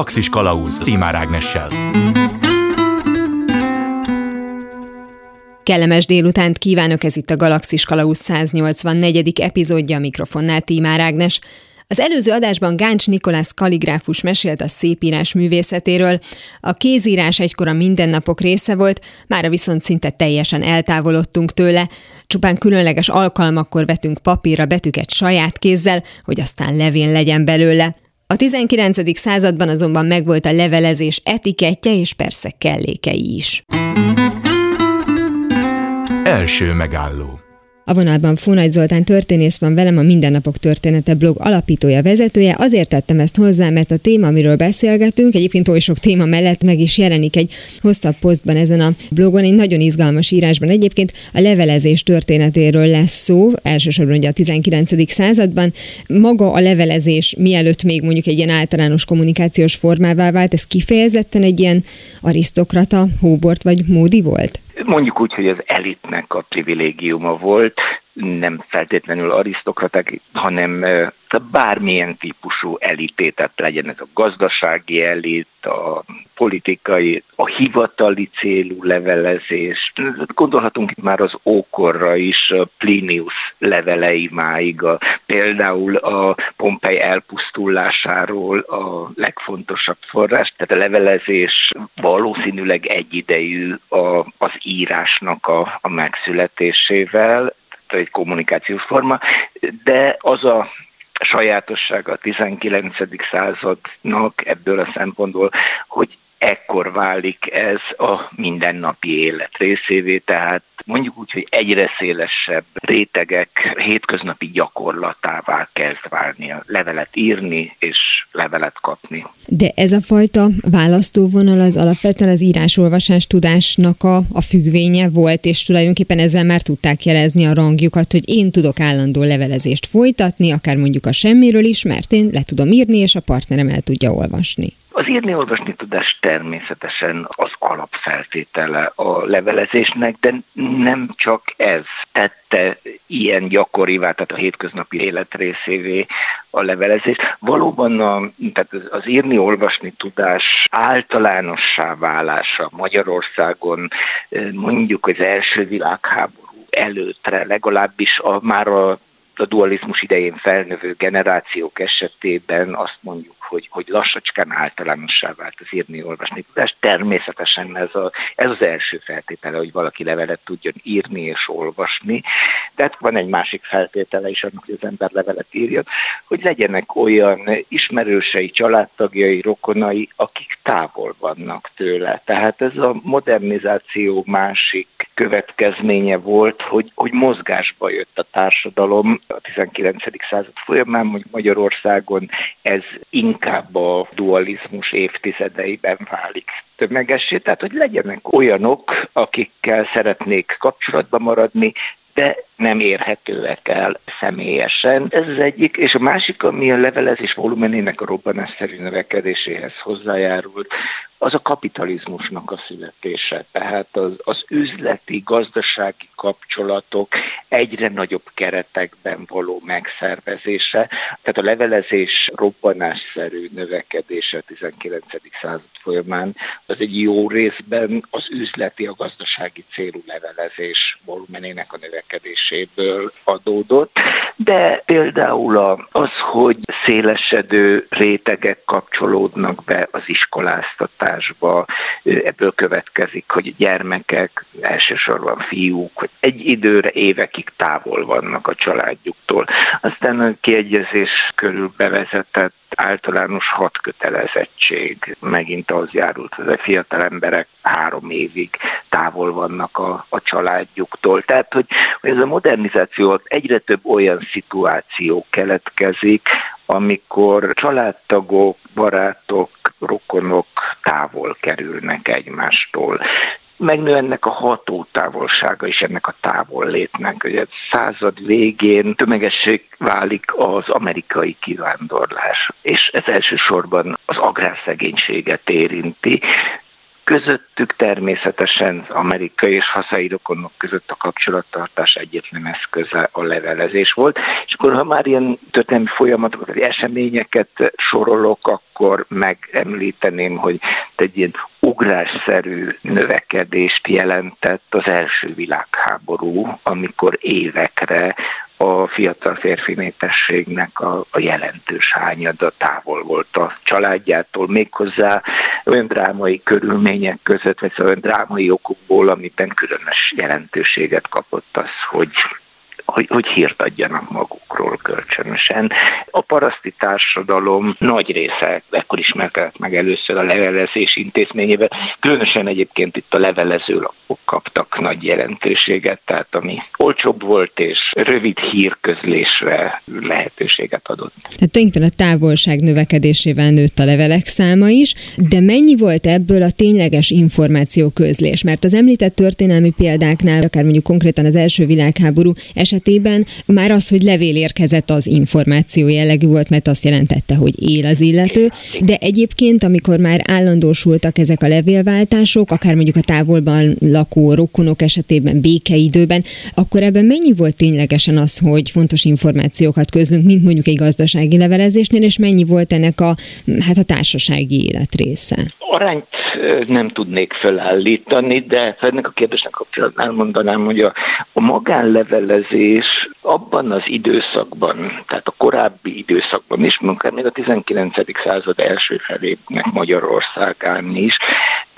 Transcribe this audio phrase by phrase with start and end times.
[0.00, 1.68] Galaxis Kalauz Timár Ágnessel.
[5.62, 9.40] Kellemes délutánt kívánok, ez itt a Galaxis Kalauz 184.
[9.40, 11.40] epizódja, a mikrofonnál Tímár Ágnes.
[11.86, 16.18] Az előző adásban Gáncs Nikolász kaligráfus mesélt a szépírás művészetéről.
[16.60, 21.88] A kézírás egykor a mindennapok része volt, mára viszont szinte teljesen eltávolodtunk tőle.
[22.26, 27.96] Csupán különleges alkalmakkor vetünk papírra betűket saját kézzel, hogy aztán levén legyen belőle.
[28.30, 29.18] A 19.
[29.18, 33.64] században azonban megvolt a levelezés etikettje és persze kellékei is.
[36.24, 37.39] Első megálló
[37.90, 42.56] a vonalban Fónagy Zoltán történész van velem, a Mindennapok Története blog alapítója, vezetője.
[42.58, 46.80] Azért tettem ezt hozzá, mert a téma, amiről beszélgetünk, egyébként oly sok téma mellett meg
[46.80, 50.68] is jelenik egy hosszabb posztban ezen a blogon, egy nagyon izgalmas írásban.
[50.68, 55.12] Egyébként a levelezés történetéről lesz szó, elsősorban ugye a 19.
[55.12, 55.72] században.
[56.06, 61.60] Maga a levelezés mielőtt még mondjuk egy ilyen általános kommunikációs formává vált, ez kifejezetten egy
[61.60, 61.84] ilyen
[62.20, 64.60] arisztokrata, hóbort vagy módi volt?
[64.84, 67.80] Mondjuk úgy, hogy az elitnek a privilégiuma volt,
[68.20, 70.84] nem feltétlenül arisztokraták, hanem
[71.50, 76.02] bármilyen típusú elité, tehát legyen ez a gazdasági elit, a
[76.34, 79.92] politikai, a hivatali célú levelezés.
[80.34, 88.58] Gondolhatunk itt már az ókorra is, a Plinius levelei máig, a, például a Pompei elpusztulásáról
[88.58, 97.52] a legfontosabb forrás, tehát a levelezés valószínűleg egyidejű a, az írásnak a, a megszületésével,
[97.98, 99.20] egy kommunikációs forma,
[99.84, 100.68] de az a
[101.20, 102.96] sajátossága a 19.
[103.30, 105.50] századnak ebből a szempontból,
[105.88, 113.74] hogy ekkor válik ez a mindennapi élet részévé, tehát mondjuk úgy, hogy egyre szélesebb rétegek
[113.78, 117.98] hétköznapi gyakorlatává kezd válni levelet írni és
[118.32, 119.26] levelet kapni.
[119.46, 125.62] De ez a fajta választóvonal az alapvetően az írásolvasás tudásnak a, a függvénye volt, és
[125.62, 131.06] tulajdonképpen ezzel már tudták jelezni a rangjukat, hogy én tudok állandó levelezést folytatni, akár mondjuk
[131.06, 134.72] a semmiről is, mert én le tudom írni, és a partnerem el tudja olvasni.
[134.92, 140.34] Az írni-olvasni tudás természetesen az alapfeltétele a levelezésnek, de
[140.76, 146.06] nem csak ez tette ilyen gyakorivá, tehát a hétköznapi élet részévé
[146.50, 147.16] a levelezés.
[147.38, 153.88] Valóban a, tehát az írni-olvasni tudás általánossá válása Magyarországon
[154.52, 158.98] mondjuk az első világháború előttre, legalábbis a, már a
[159.40, 166.42] a dualizmus idején felnövő generációk esetében azt mondjuk, hogy, hogy lassacskán általánossá vált az írni-olvasni
[166.42, 166.74] tudás.
[166.80, 172.22] Természetesen ez, a, ez az első feltétele, hogy valaki levelet tudjon írni és olvasni.
[172.74, 175.84] De hát van egy másik feltétele is annak, hogy az ember levelet írjon,
[176.24, 182.22] hogy legyenek olyan ismerősei, családtagjai, rokonai, akik távol vannak tőle.
[182.24, 190.02] Tehát ez a modernizáció másik következménye volt, hogy, hogy mozgásba jött a társadalom a 19.
[190.28, 192.30] század folyamán, hogy Magyarországon
[192.62, 201.72] ez inkább a dualizmus évtizedeiben válik tömegessé, tehát hogy legyenek olyanok, akikkel szeretnék kapcsolatban maradni,
[202.14, 205.06] de nem érhetőek el személyesen.
[205.10, 210.74] Ez az egyik, és a másik, ami a levelezés volumenének a robbanásszerű növekedéséhez hozzájárult,
[211.22, 213.44] az a kapitalizmusnak a születése.
[213.52, 217.08] Tehát az, az üzleti, gazdasági kapcsolatok
[217.48, 220.88] egyre nagyobb keretekben való megszervezése.
[221.22, 225.04] Tehát a levelezés robbanásszerű növekedése a 19.
[225.40, 226.36] század folyamán
[226.66, 233.98] az egy jó részben az üzleti, a gazdasági célú levelezés volumenének a növekedéséből adódott.
[234.36, 235.56] De például
[235.90, 241.66] az, hogy szélesedő rétegek kapcsolódnak be az iskoláztatás oktatásba,
[242.02, 249.46] ebből következik, hogy gyermekek, elsősorban fiúk, hogy egy időre, évekig távol vannak a családjuktól.
[249.80, 257.46] Aztán a kiegyezés körül bevezetett általános hat kötelezettség megint az járult, hogy a fiatal emberek
[257.62, 258.50] három évig
[258.88, 261.22] távol vannak a, a családjuktól.
[261.22, 261.66] Tehát, hogy,
[262.00, 266.28] ez a modernizáció egyre több olyan szituáció keletkezik,
[266.66, 270.46] amikor családtagok, barátok, rokonok
[270.82, 273.00] távol kerülnek egymástól
[273.60, 277.24] megnő ennek a hatótávolsága is ennek a távol létnek.
[277.24, 286.20] Ugye század végén tömegesség válik az amerikai kivándorlás, és ez elsősorban az agrárszegénységet érinti,
[287.10, 294.18] Közöttük természetesen amerikai és hazai rokonok között a kapcsolattartás egyetlen eszköze a levelezés volt.
[294.46, 300.60] És akkor, ha már ilyen történelmi folyamatokat, vagy eseményeket sorolok, akkor megemlíteném, hogy
[300.96, 308.14] egy ilyen ugrásszerű növekedést jelentett az első világháború, amikor évekre
[308.62, 315.22] a fiatal férfi népességnek a, a jelentős hányada távol volt a családjától, méghozzá
[315.64, 322.10] olyan drámai körülmények között, vagy olyan drámai okokból, amiben különös jelentőséget kapott az, hogy
[322.90, 325.72] hogy, hogy hírt adjanak magukról kölcsönösen.
[326.10, 331.70] A paraszti társadalom nagy része ekkor ismerkedett meg először a levelezés intézményével,
[332.00, 338.38] különösen egyébként itt a levelező lapok kaptak nagy jelentőséget, tehát ami olcsóbb volt és rövid
[338.38, 341.12] hírközlésre lehetőséget adott.
[341.22, 346.50] Tehát tulajdonképpen a távolság növekedésével nőtt a levelek száma is, de mennyi volt ebből a
[346.50, 348.42] tényleges információ közlés?
[348.42, 353.88] Mert az említett történelmi példáknál, akár mondjuk konkrétan az első világháború eset esetében már az,
[353.88, 358.48] hogy levél érkezett az információ jellegű volt, mert azt jelentette, hogy él az illető,
[358.80, 365.40] de egyébként, amikor már állandósultak ezek a levélváltások, akár mondjuk a távolban lakó rokonok esetében
[365.40, 366.24] békeidőben,
[366.54, 372.02] akkor ebben mennyi volt ténylegesen az, hogy fontos információkat közlünk, mint mondjuk egy gazdasági levelezésnél,
[372.02, 373.16] és mennyi volt ennek a,
[373.66, 375.52] hát a társasági élet része?
[375.58, 376.06] Arányt
[376.66, 380.92] nem tudnék felállítani, de ennek a kérdésnek kapcsolatban elmondanám, hogy a,
[381.32, 386.80] a magánlevelezés és abban az időszakban, tehát a korábbi időszakban is,
[387.10, 387.94] még a 19.
[388.24, 391.18] század első felének Magyarországán is,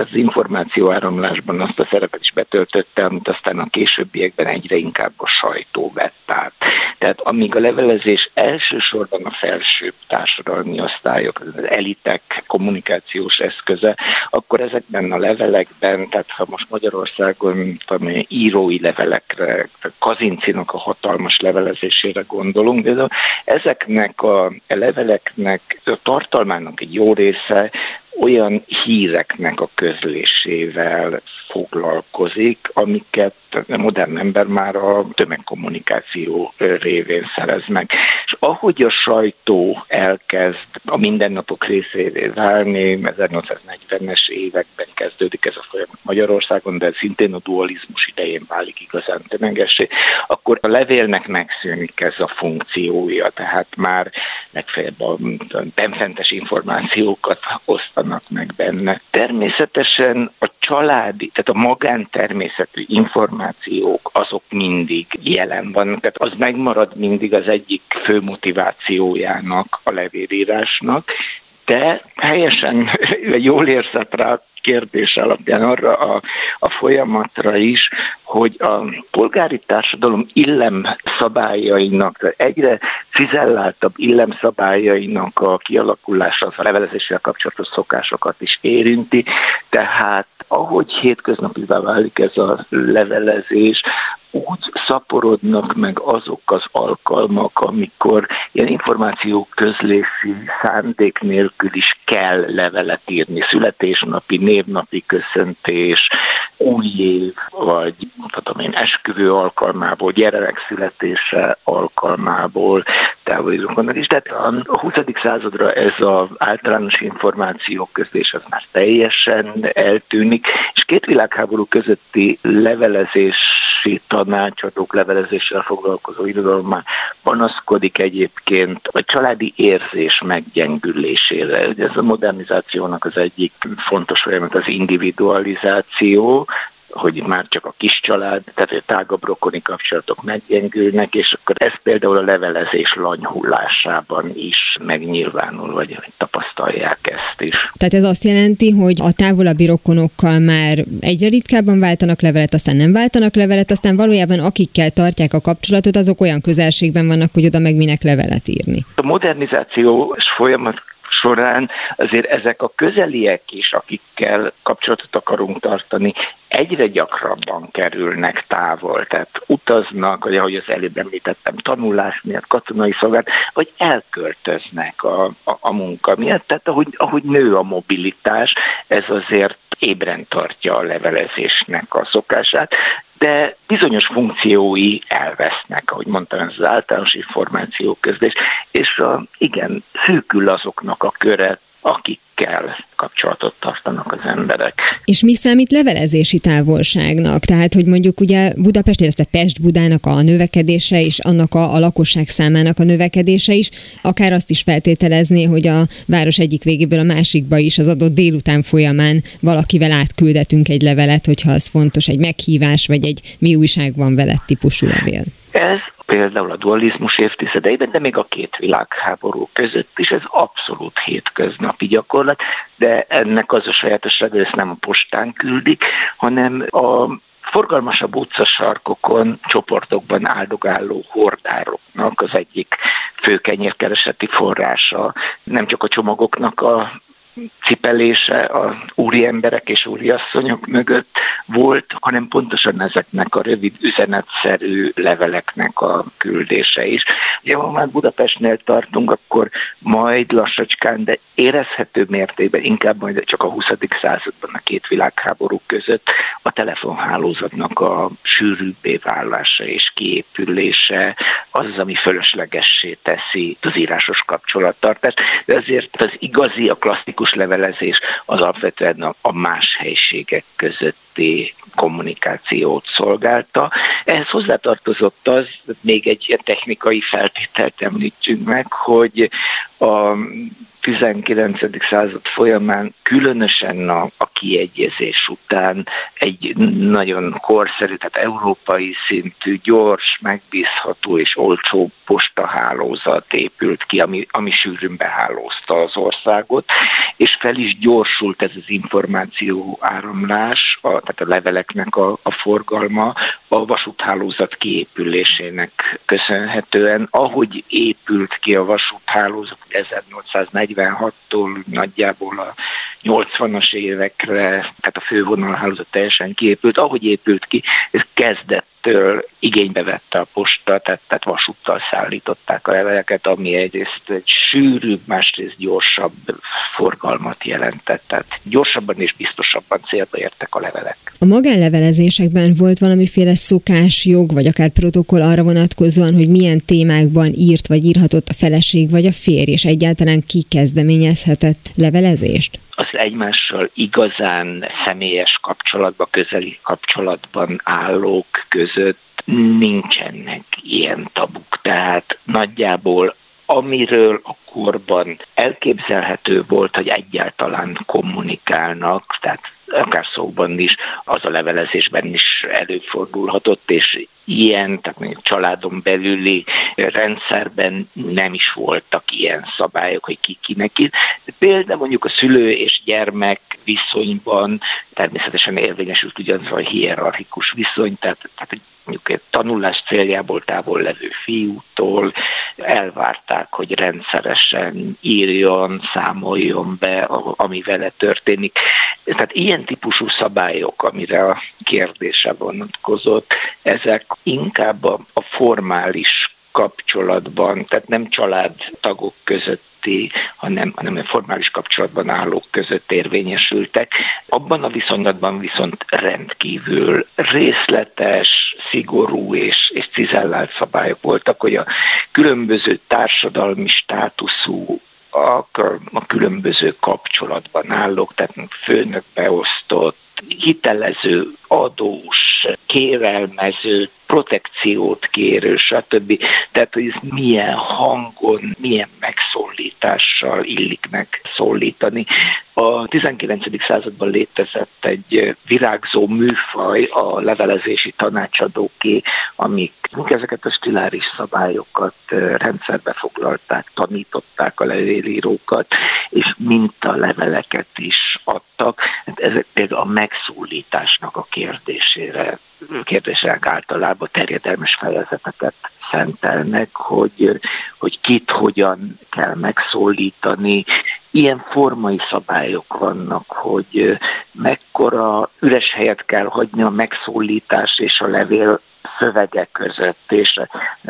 [0.03, 5.27] az információ áramlásban azt a szerepet is betöltötte, amit aztán a későbbiekben egyre inkább a
[5.27, 6.53] sajtó vett át.
[6.99, 13.97] Tehát amíg a levelezés elsősorban a felsőbb társadalmi osztályok, az elitek kommunikációs eszköze,
[14.31, 19.69] akkor ezekben a levelekben, tehát ha most Magyarországon tudom, írói levelekre,
[19.99, 23.07] Kazincinak a hatalmas levelezésére gondolunk, de
[23.45, 27.71] ezeknek a leveleknek a tartalmának egy jó része
[28.21, 33.35] olyan híreknek a közlésével foglalkozik, amiket
[33.69, 37.91] a modern ember már a tömegkommunikáció révén szerez meg.
[38.25, 45.99] És ahogy a sajtó elkezd a mindennapok részévé válni, 1840-es években kezdődik ez a folyamat
[46.03, 49.89] Magyarországon, de szintén a dualizmus idején válik igazán tömegessé,
[50.27, 54.11] akkor a levélnek megszűnik ez a funkciója, tehát már
[54.51, 55.17] legfeljebb a
[55.75, 57.39] benfentes információkat
[58.03, 59.01] osztanak meg benne.
[59.11, 66.01] Természetesen a családi, tehát a magántermészetű információk azok mindig jelen vannak.
[66.01, 71.11] Tehát az megmarad mindig az egyik fő motivációjának a levélírásnak,
[71.67, 72.91] de helyesen
[73.49, 76.23] jól érzett rá kérdés alapján arra a,
[76.59, 77.91] a folyamatra is,
[78.23, 80.87] hogy a polgári társadalom illem
[81.19, 82.79] szabályainak, egyre
[83.13, 89.25] cizelláltabb illem szabályainak a kialakulása az a levelezéssel kapcsolatos szokásokat is érinti,
[89.69, 93.83] tehát ahogy hétköznapivá válik ez a levelezés,
[94.33, 103.11] úgy szaporodnak meg azok az alkalmak, amikor ilyen információ közlési szándék nélkül is kell levelet
[103.11, 103.41] írni.
[103.41, 106.09] Születésnapi, névnapi köszöntés,
[106.57, 107.95] új év, vagy
[108.31, 112.85] tudom én, esküvő alkalmából, gyerek születése alkalmából
[113.23, 114.07] távolizókonnak is.
[114.07, 114.27] Tehát
[114.67, 114.93] a 20.
[115.23, 124.01] századra ez az általános információk közlés az már teljesen eltűnik, és két világháború közötti levelezési
[124.25, 126.83] tanácsadók levelezéssel foglalkozó irodalom már
[127.23, 131.69] panaszkodik egyébként a családi érzés meggyengülésére.
[131.77, 136.47] Ez a modernizációnak az egyik fontos folyamat az individualizáció,
[136.93, 141.73] hogy már csak a kis család, tehát a tágabb rokoni kapcsolatok meggyengülnek, és akkor ez
[141.83, 147.71] például a levelezés lanyhullásában is megnyilvánul, vagy tapasztalják ezt is.
[147.77, 152.93] Tehát ez azt jelenti, hogy a távolabbi rokonokkal már egyre ritkábban váltanak levelet, aztán nem
[152.93, 157.75] váltanak levelet, aztán valójában akikkel tartják a kapcsolatot, azok olyan közelségben vannak, hogy oda meg
[157.75, 158.85] minek levelet írni.
[158.97, 160.83] A modernizációs folyamat
[161.21, 166.13] során azért ezek a közeliek is, akikkel kapcsolatot akarunk tartani,
[166.49, 173.29] egyre gyakrabban kerülnek távol, tehát utaznak, vagy ahogy az előbb említettem, tanulás miatt, katonai szolgálat,
[173.53, 178.55] vagy elköltöznek a, a, a munka miatt, tehát ahogy, ahogy nő a mobilitás,
[178.87, 182.75] ez azért ébren tartja a levelezésnek a szokását,
[183.23, 188.33] de bizonyos funkciói elvesznek, ahogy mondtam, ez az általános információ közlés,
[188.71, 194.81] és a, igen, szűkül azoknak a köre akikkel kapcsolatot tartanak az emberek.
[195.05, 197.45] És mi számít levelezési távolságnak?
[197.45, 202.79] Tehát, hogy mondjuk ugye Budapest, illetve Pest-Budának a növekedése és annak a, a lakosság számának
[202.79, 203.71] a növekedése is,
[204.03, 208.63] akár azt is feltételezni, hogy a város egyik végéből a másikba is az adott délután
[208.63, 214.15] folyamán valakivel átküldetünk egy levelet, hogyha az fontos, egy meghívás, vagy egy mi újság van
[214.15, 215.25] veled típusú levél.
[215.51, 221.87] Ez például a dualizmus évtizedeiben, de még a két világháború között is ez abszolút hétköznapi
[221.87, 222.41] gyakorlat,
[222.77, 225.85] de ennek az a sajátosság, hogy ezt nem a postán küldik,
[226.17, 227.07] hanem a
[227.41, 232.77] forgalmasabb utcasarkokon, csoportokban áldogáló hordároknak az egyik
[233.15, 236.93] fő kenyérkereseti forrása, nem csak a csomagoknak a
[237.65, 245.81] cipelése a úri emberek és úriasszonyok mögött volt, hanem pontosan ezeknek a rövid üzenetszerű leveleknek
[245.81, 247.05] a küldése is.
[247.43, 253.49] Ugye, ha már Budapestnél tartunk, akkor majd lassacskán, de érezhető mértékben, inkább majd csak a
[253.49, 253.65] 20.
[254.01, 256.11] században a két világháború között
[256.43, 261.17] a telefonhálózatnak a sűrűbbé válása és kiépülése
[261.51, 267.35] az, az ami fölöslegessé teszi az írásos kapcsolattartást, de azért az igazi, a klasszikus klasszikus
[267.35, 273.73] levelezés az alapvetően a más helységek közötti kommunikációt szolgálta.
[274.05, 275.47] Ehhez hozzátartozott az,
[275.81, 279.31] még egy ilyen technikai feltételt említsünk meg, hogy
[279.79, 280.15] a
[280.83, 281.59] 19.
[281.89, 291.19] század folyamán, különösen a, a kiegyezés után egy nagyon korszerű, tehát európai szintű, gyors, megbízható
[291.19, 296.65] és olcsó postahálózat épült ki, ami, ami sűrűn behálózta az országot,
[297.17, 303.15] és fel is gyorsult ez az információ áramlás, a, tehát a leveleknek a, a forgalma
[303.49, 307.09] a vasúthálózat kiépülésének köszönhetően.
[307.11, 309.59] Ahogy épült ki a vasúthálózat
[310.77, 312.55] 1846-tól nagyjából a
[313.05, 314.49] 80-as évekre,
[314.81, 320.79] tehát a fővonalhálózat teljesen kiépült, ahogy épült ki, ez kezdett től igénybe vette a posta,
[320.79, 326.13] tehát, tehát vasúttal szállították a leveleket, ami egyrészt egy sűrűbb, másrészt gyorsabb
[326.75, 328.03] forgalmat jelentett.
[328.07, 330.97] Tehát gyorsabban és biztosabban célba értek a levelek.
[331.19, 337.67] A magánlevelezésekben volt valamiféle szokás, jog, vagy akár protokoll arra vonatkozóan, hogy milyen témákban írt
[337.67, 342.59] vagy írhatott a feleség vagy a férj, és egyáltalán ki kezdeményezhetett levelezést?
[342.75, 349.23] Az egymással igazán személyes kapcsolatban, közeli kapcsolatban állók között
[349.59, 351.59] nincsenek ilyen tabuk.
[351.63, 353.15] Tehát nagyjából
[353.47, 362.05] amiről a korban elképzelhető volt, hogy egyáltalán kommunikálnak, tehát akár szóban is, az a levelezésben
[362.05, 366.45] is előfordulhatott, és ilyen, tehát mondjuk családon belüli
[366.77, 370.91] rendszerben nem is voltak ilyen szabályok, hogy ki kinek ír.
[371.39, 374.61] Például mondjuk a szülő és gyermek viszonyban
[374.95, 382.13] természetesen érvényesült ugyanaz a hierarchikus viszony, tehát, tehát mondjuk tanulás céljából távol levő fiútól
[382.57, 387.03] elvárták, hogy rendszeresen írjon, számoljon be,
[387.37, 388.59] ami vele történik.
[389.05, 398.09] Tehát ilyen típusú szabályok, amire a kérdése vonatkozott, ezek inkább a formális kapcsolatban, tehát nem
[398.09, 403.93] családtagok között közötti, hanem, hanem formális kapcsolatban állók között érvényesültek.
[404.29, 411.67] Abban a viszonylatban viszont rendkívül részletes, szigorú és, és cizellált szabályok voltak, hogy a
[412.13, 414.81] különböző társadalmi státuszú
[415.11, 415.47] a,
[415.93, 419.97] a különböző kapcsolatban állók, tehát főnök beosztott,
[420.29, 426.19] hitelező, adós, kérelmező, protekciót kérő, stb.
[426.51, 432.07] Tehát, hogy ez milyen hangon, milyen megszólítással illik megszólítani.
[432.53, 433.65] A 19.
[433.67, 439.03] században létezett egy virágzó műfaj, a levelezési tanácsadóké,
[439.37, 439.73] amik
[440.09, 441.95] ezeket a stiláris szabályokat
[442.37, 445.67] rendszerbe foglalták, tanították a levélírókat,
[446.09, 446.35] és
[446.81, 448.81] leveleket is adtak.
[449.07, 452.39] Hát ezek például a megszólításnak a kérdésére
[452.85, 455.55] kérdések általában terjedelmes fejezeteket
[455.91, 457.41] szentelnek, hogy,
[457.79, 460.65] hogy kit hogyan kell megszólítani.
[461.11, 463.99] Ilyen formai szabályok vannak, hogy
[464.33, 468.61] mekkora üres helyet kell hagyni a megszólítás és a levél
[468.99, 470.41] szövege között, és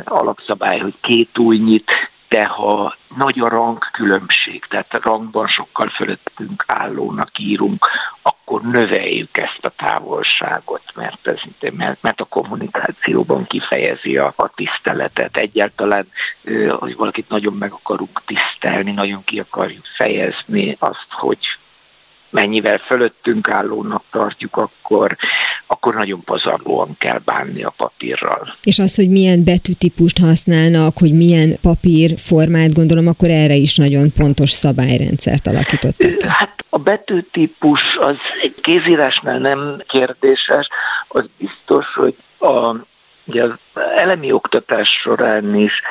[0.04, 1.90] alapszabály, hogy két újnyit
[2.32, 7.86] de ha nagy a rangkülönbség, tehát a rangban sokkal fölöttünk állónak írunk,
[8.22, 11.38] akkor növeljük ezt a távolságot, mert, ez,
[11.76, 15.36] mert, mert a kommunikációban kifejezi a, a tiszteletet.
[15.36, 16.08] Egyáltalán,
[16.70, 21.38] hogy valakit nagyon meg akarunk tisztelni, nagyon ki akarjuk fejezni azt, hogy
[22.32, 25.16] mennyivel fölöttünk állónak tartjuk, akkor,
[25.66, 28.54] akkor nagyon pazarlóan kell bánni a papírral.
[28.62, 34.50] És az, hogy milyen betűtípust használnak, hogy milyen papírformát, gondolom, akkor erre is nagyon pontos
[34.50, 36.22] szabályrendszert alakítottak.
[36.22, 38.16] Hát a betűtípus az
[38.62, 40.68] kézírásnál nem kérdéses,
[41.08, 42.76] az biztos, hogy a
[43.24, 43.52] Ugye az
[43.96, 45.82] elemi oktatás során is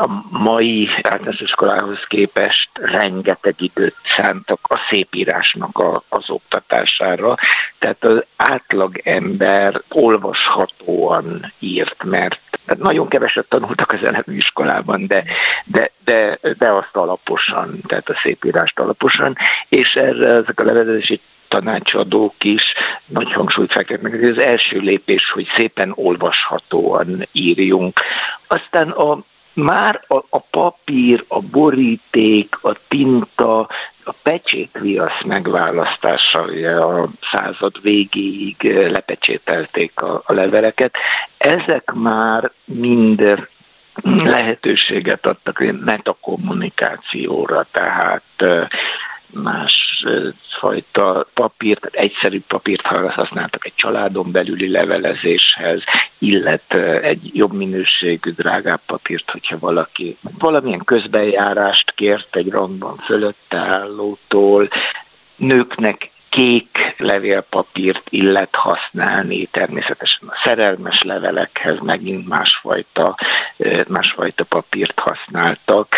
[0.00, 7.34] a mai általános iskolához képest rengeteg időt szántak a szépírásnak a, az oktatására,
[7.78, 15.24] tehát az átlag ember olvashatóan írt, mert tehát nagyon keveset tanultak az elemi iskolában, de,
[15.64, 19.36] de, de, de azt alaposan, tehát a szépírást alaposan,
[19.68, 22.62] és erre ezek a levelezési tanácsadók is
[23.06, 24.12] nagy hangsúlyt fektetnek.
[24.12, 28.00] Ez az első lépés, hogy szépen olvashatóan írjunk.
[28.46, 29.18] Aztán a
[29.58, 33.58] már a, a papír, a boríték, a tinta,
[34.04, 40.94] a pecsétviasz megválasztása, ugye a század végéig lepecsételték a, a leveleket,
[41.38, 43.48] ezek már mind
[44.04, 48.44] lehetőséget adtak metakommunikációra, tehát
[49.32, 50.04] más
[50.58, 55.82] fajta papírt, egyszerű papírt használtak egy családon belüli levelezéshez,
[56.18, 64.68] illet egy jobb minőségű, drágább papírt, hogyha valaki valamilyen közbenjárást kért egy rangban fölötte állótól,
[65.36, 73.16] nőknek kék levélpapírt illet használni, természetesen a szerelmes levelekhez megint másfajta,
[73.88, 75.96] másfajta papírt használtak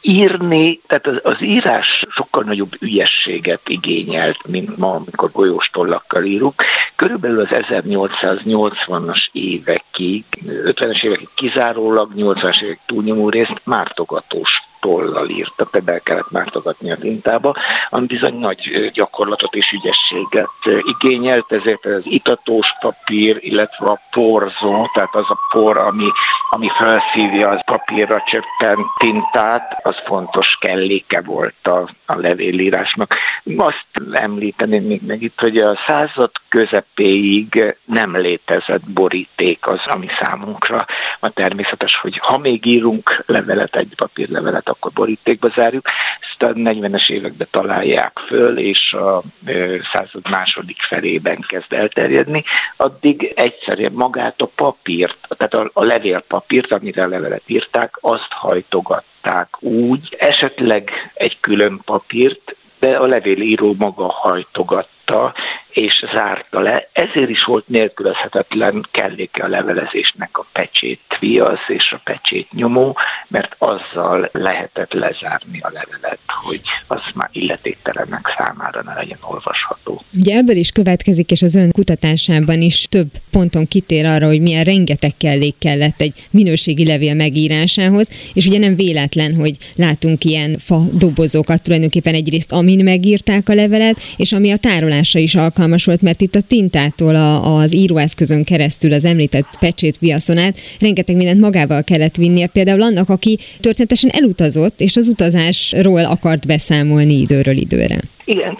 [0.00, 6.62] írni, tehát az, az írás sokkal nagyobb ügyességet igényelt, mint ma, amikor golyós tollakkal írunk.
[6.96, 16.00] Körülbelül az 1880-as évekig, 50-es évekig kizárólag, 80-as évek túlnyomó részt mártogatós tollal írta, el
[16.00, 17.56] kellett mártogatni a tintába,
[17.88, 25.14] ami bizony nagy gyakorlatot és ügyességet igényelt, ezért az itatós papír, illetve a porzó, tehát
[25.14, 26.08] az a por, ami,
[26.50, 33.14] ami felszívja az papírra csöppent tintát, az fontos kelléke volt a, a levélírásnak.
[33.56, 40.86] Azt említeném még meg itt, hogy a század közepéig nem létezett boríték az, ami számunkra
[41.20, 45.88] a természetes, hogy ha még írunk levelet, egy papírlevelet, akkor borítékba zárjuk.
[46.20, 49.22] Ezt a 40-es években találják föl, és a
[49.92, 52.44] század második felében kezd elterjedni.
[52.76, 59.62] Addig egyszerűen magát a papírt, tehát a, a levélpapírt, amire a levelet írták, azt hajtogatták
[59.62, 64.08] úgy, esetleg egy külön papírt, de a levélíró maga
[65.08, 65.34] hajtogatta
[65.78, 66.88] és zárta le.
[66.92, 72.96] Ezért is volt nélkülözhetetlen kelléke a levelezésnek a pecsét viasz és a pecsét nyomó,
[73.28, 80.02] mert azzal lehetett lezárni a levelet, hogy az már illetéktelenek számára ne legyen olvasható.
[80.14, 84.64] Ugye ebből is következik, és az ön kutatásában is több ponton kitér arra, hogy milyen
[84.64, 90.80] rengeteg kellék kellett egy minőségi levél megírásához, és ugye nem véletlen, hogy látunk ilyen fa
[90.92, 94.56] dobozokat, tulajdonképpen egyrészt amin megírták a levelet, és ami a
[94.98, 99.98] tárolásra is alkalmas volt, mert itt a tintától a, az íróeszközön keresztül az említett pecsét
[99.98, 102.46] viaszon át rengeteg mindent magával kellett vinnie.
[102.46, 108.00] Például annak, aki történetesen elutazott, és az utazásról akart beszámolni időről időre.
[108.28, 108.58] Igen,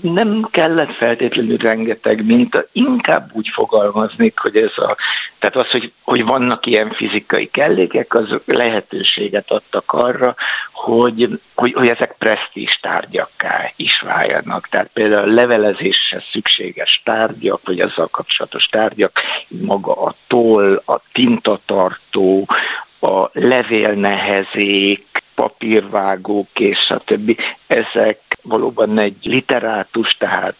[0.00, 4.96] nem kellett feltétlenül rengeteg minta, inkább úgy fogalmaznék, hogy ez a,
[5.38, 10.34] tehát az, hogy, hogy vannak ilyen fizikai kellékek, az lehetőséget adtak arra,
[10.72, 14.68] hogy, hogy, hogy ezek presztízs tárgyakká is váljanak.
[14.68, 22.46] Tehát például a levelezéshez szükséges tárgyak, vagy azzal kapcsolatos tárgyak, maga a toll, a tintatartó,
[23.00, 30.56] a levélnehezék, papírvágók és a többi, ezek valóban egy literátus, tehát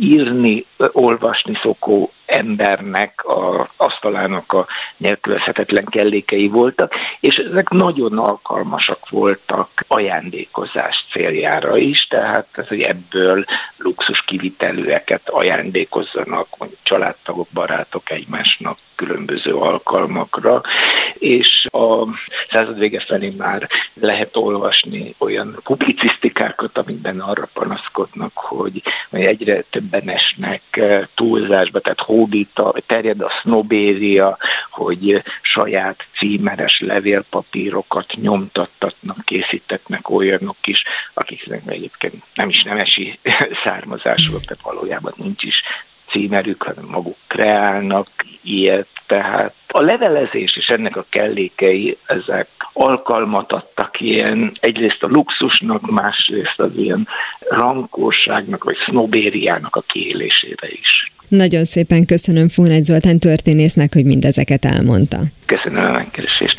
[0.00, 9.68] írni, olvasni szokó embernek a asztalának a nélkülözhetetlen kellékei voltak, és ezek nagyon alkalmasak voltak
[9.88, 13.44] ajándékozás céljára is, tehát ez, hogy ebből
[13.76, 20.62] luxus kivitelőeket ajándékozzanak, mondjuk családtagok, barátok egymásnak különböző alkalmakra,
[21.12, 22.04] és a
[22.50, 30.80] század vége felé már lehet olvasni olyan publicisztikákat, amikben arra panaszkodnak, hogy egyre többen esnek
[31.14, 34.36] túlzásba, tehát hódít, terjed a sznobéria,
[34.70, 40.82] hogy saját címeres levélpapírokat nyomtattatnak, készítetnek olyanok is,
[41.14, 43.18] akiknek egyébként nem is nemesi
[43.64, 45.62] származásúak, tehát valójában nincs is
[46.08, 48.08] címerük, hanem maguk kreálnak
[48.42, 55.90] ilyet, tehát a levelezés és ennek a kellékei, ezek alkalmat adtak ilyen, egyrészt a luxusnak,
[55.90, 57.08] másrészt az ilyen
[57.50, 61.12] rankóságnak vagy sznobériának a kiélésére is.
[61.28, 65.18] Nagyon szépen köszönöm Fónágy Zoltán történésznek, hogy mindezeket elmondta.
[65.46, 66.56] Köszönöm a megkeresést.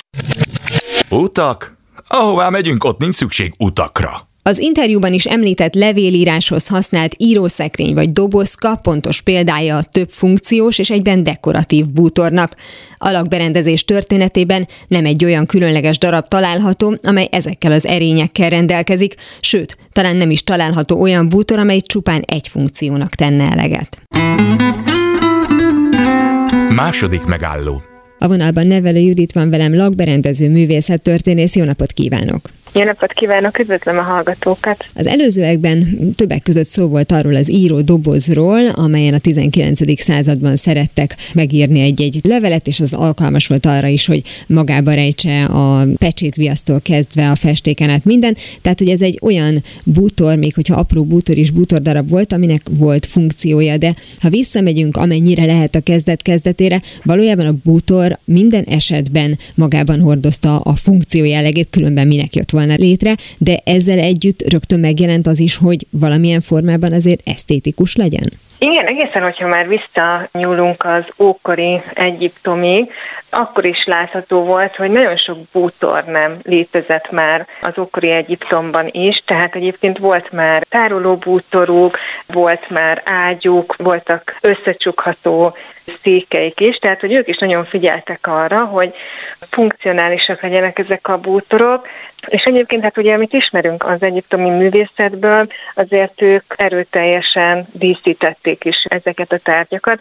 [1.10, 1.78] Utak?
[2.08, 4.27] Ahová megyünk, ott nincs szükség utakra.
[4.48, 10.90] Az interjúban is említett levélíráshoz használt írószekrény vagy dobozka pontos példája a több funkciós és
[10.90, 12.56] egyben dekoratív bútornak.
[12.98, 19.78] A lakberendezés történetében nem egy olyan különleges darab található, amely ezekkel az erényekkel rendelkezik, sőt,
[19.92, 24.02] talán nem is található olyan bútor, amely csupán egy funkciónak tenne eleget.
[26.70, 27.82] Második megálló.
[28.20, 31.56] A vonalban nevelő Judit van velem, lakberendező művészet történész.
[31.56, 32.50] Jó napot kívánok!
[32.78, 34.86] Jó napot kívánok, üdvözlöm a hallgatókat!
[34.96, 35.86] Az előzőekben
[36.16, 40.02] többek között szó volt arról az író dobozról, amelyen a 19.
[40.02, 45.86] században szerettek megírni egy-egy levelet, és az alkalmas volt arra is, hogy magába rejtse a
[45.98, 48.38] pecsétviasztól kezdve a festéken át minden.
[48.62, 53.06] Tehát, hogy ez egy olyan bútor, még hogyha apró bútor is bútordarab volt, aminek volt
[53.06, 60.60] funkciója, de ha visszamegyünk amennyire lehet a kezdet-kezdetére, valójában a bútor minden esetben magában hordozta
[60.60, 65.58] a funkció jellegét, különben minek jött volna létre, de ezzel együtt rögtön megjelent az is,
[65.58, 68.30] hogy valamilyen formában azért esztétikus legyen?
[68.60, 72.92] Igen, egészen, hogyha már visszanyúlunk az ókori Egyiptomig,
[73.30, 79.22] akkor is látható volt, hogy nagyon sok bútor nem létezett már az ókori Egyiptomban is,
[79.26, 85.56] tehát egyébként volt már tároló bútoruk, volt már ágyuk, voltak összecsukható
[86.04, 88.94] székeik is, tehát hogy ők is nagyon figyeltek arra, hogy
[89.40, 91.88] funkcionálisak legyenek ezek a bútorok,
[92.26, 99.32] és egyébként hát ugye, amit ismerünk az egyiptomi művészetből, azért ők erőteljesen díszítették is ezeket
[99.32, 100.00] a tárgyakat,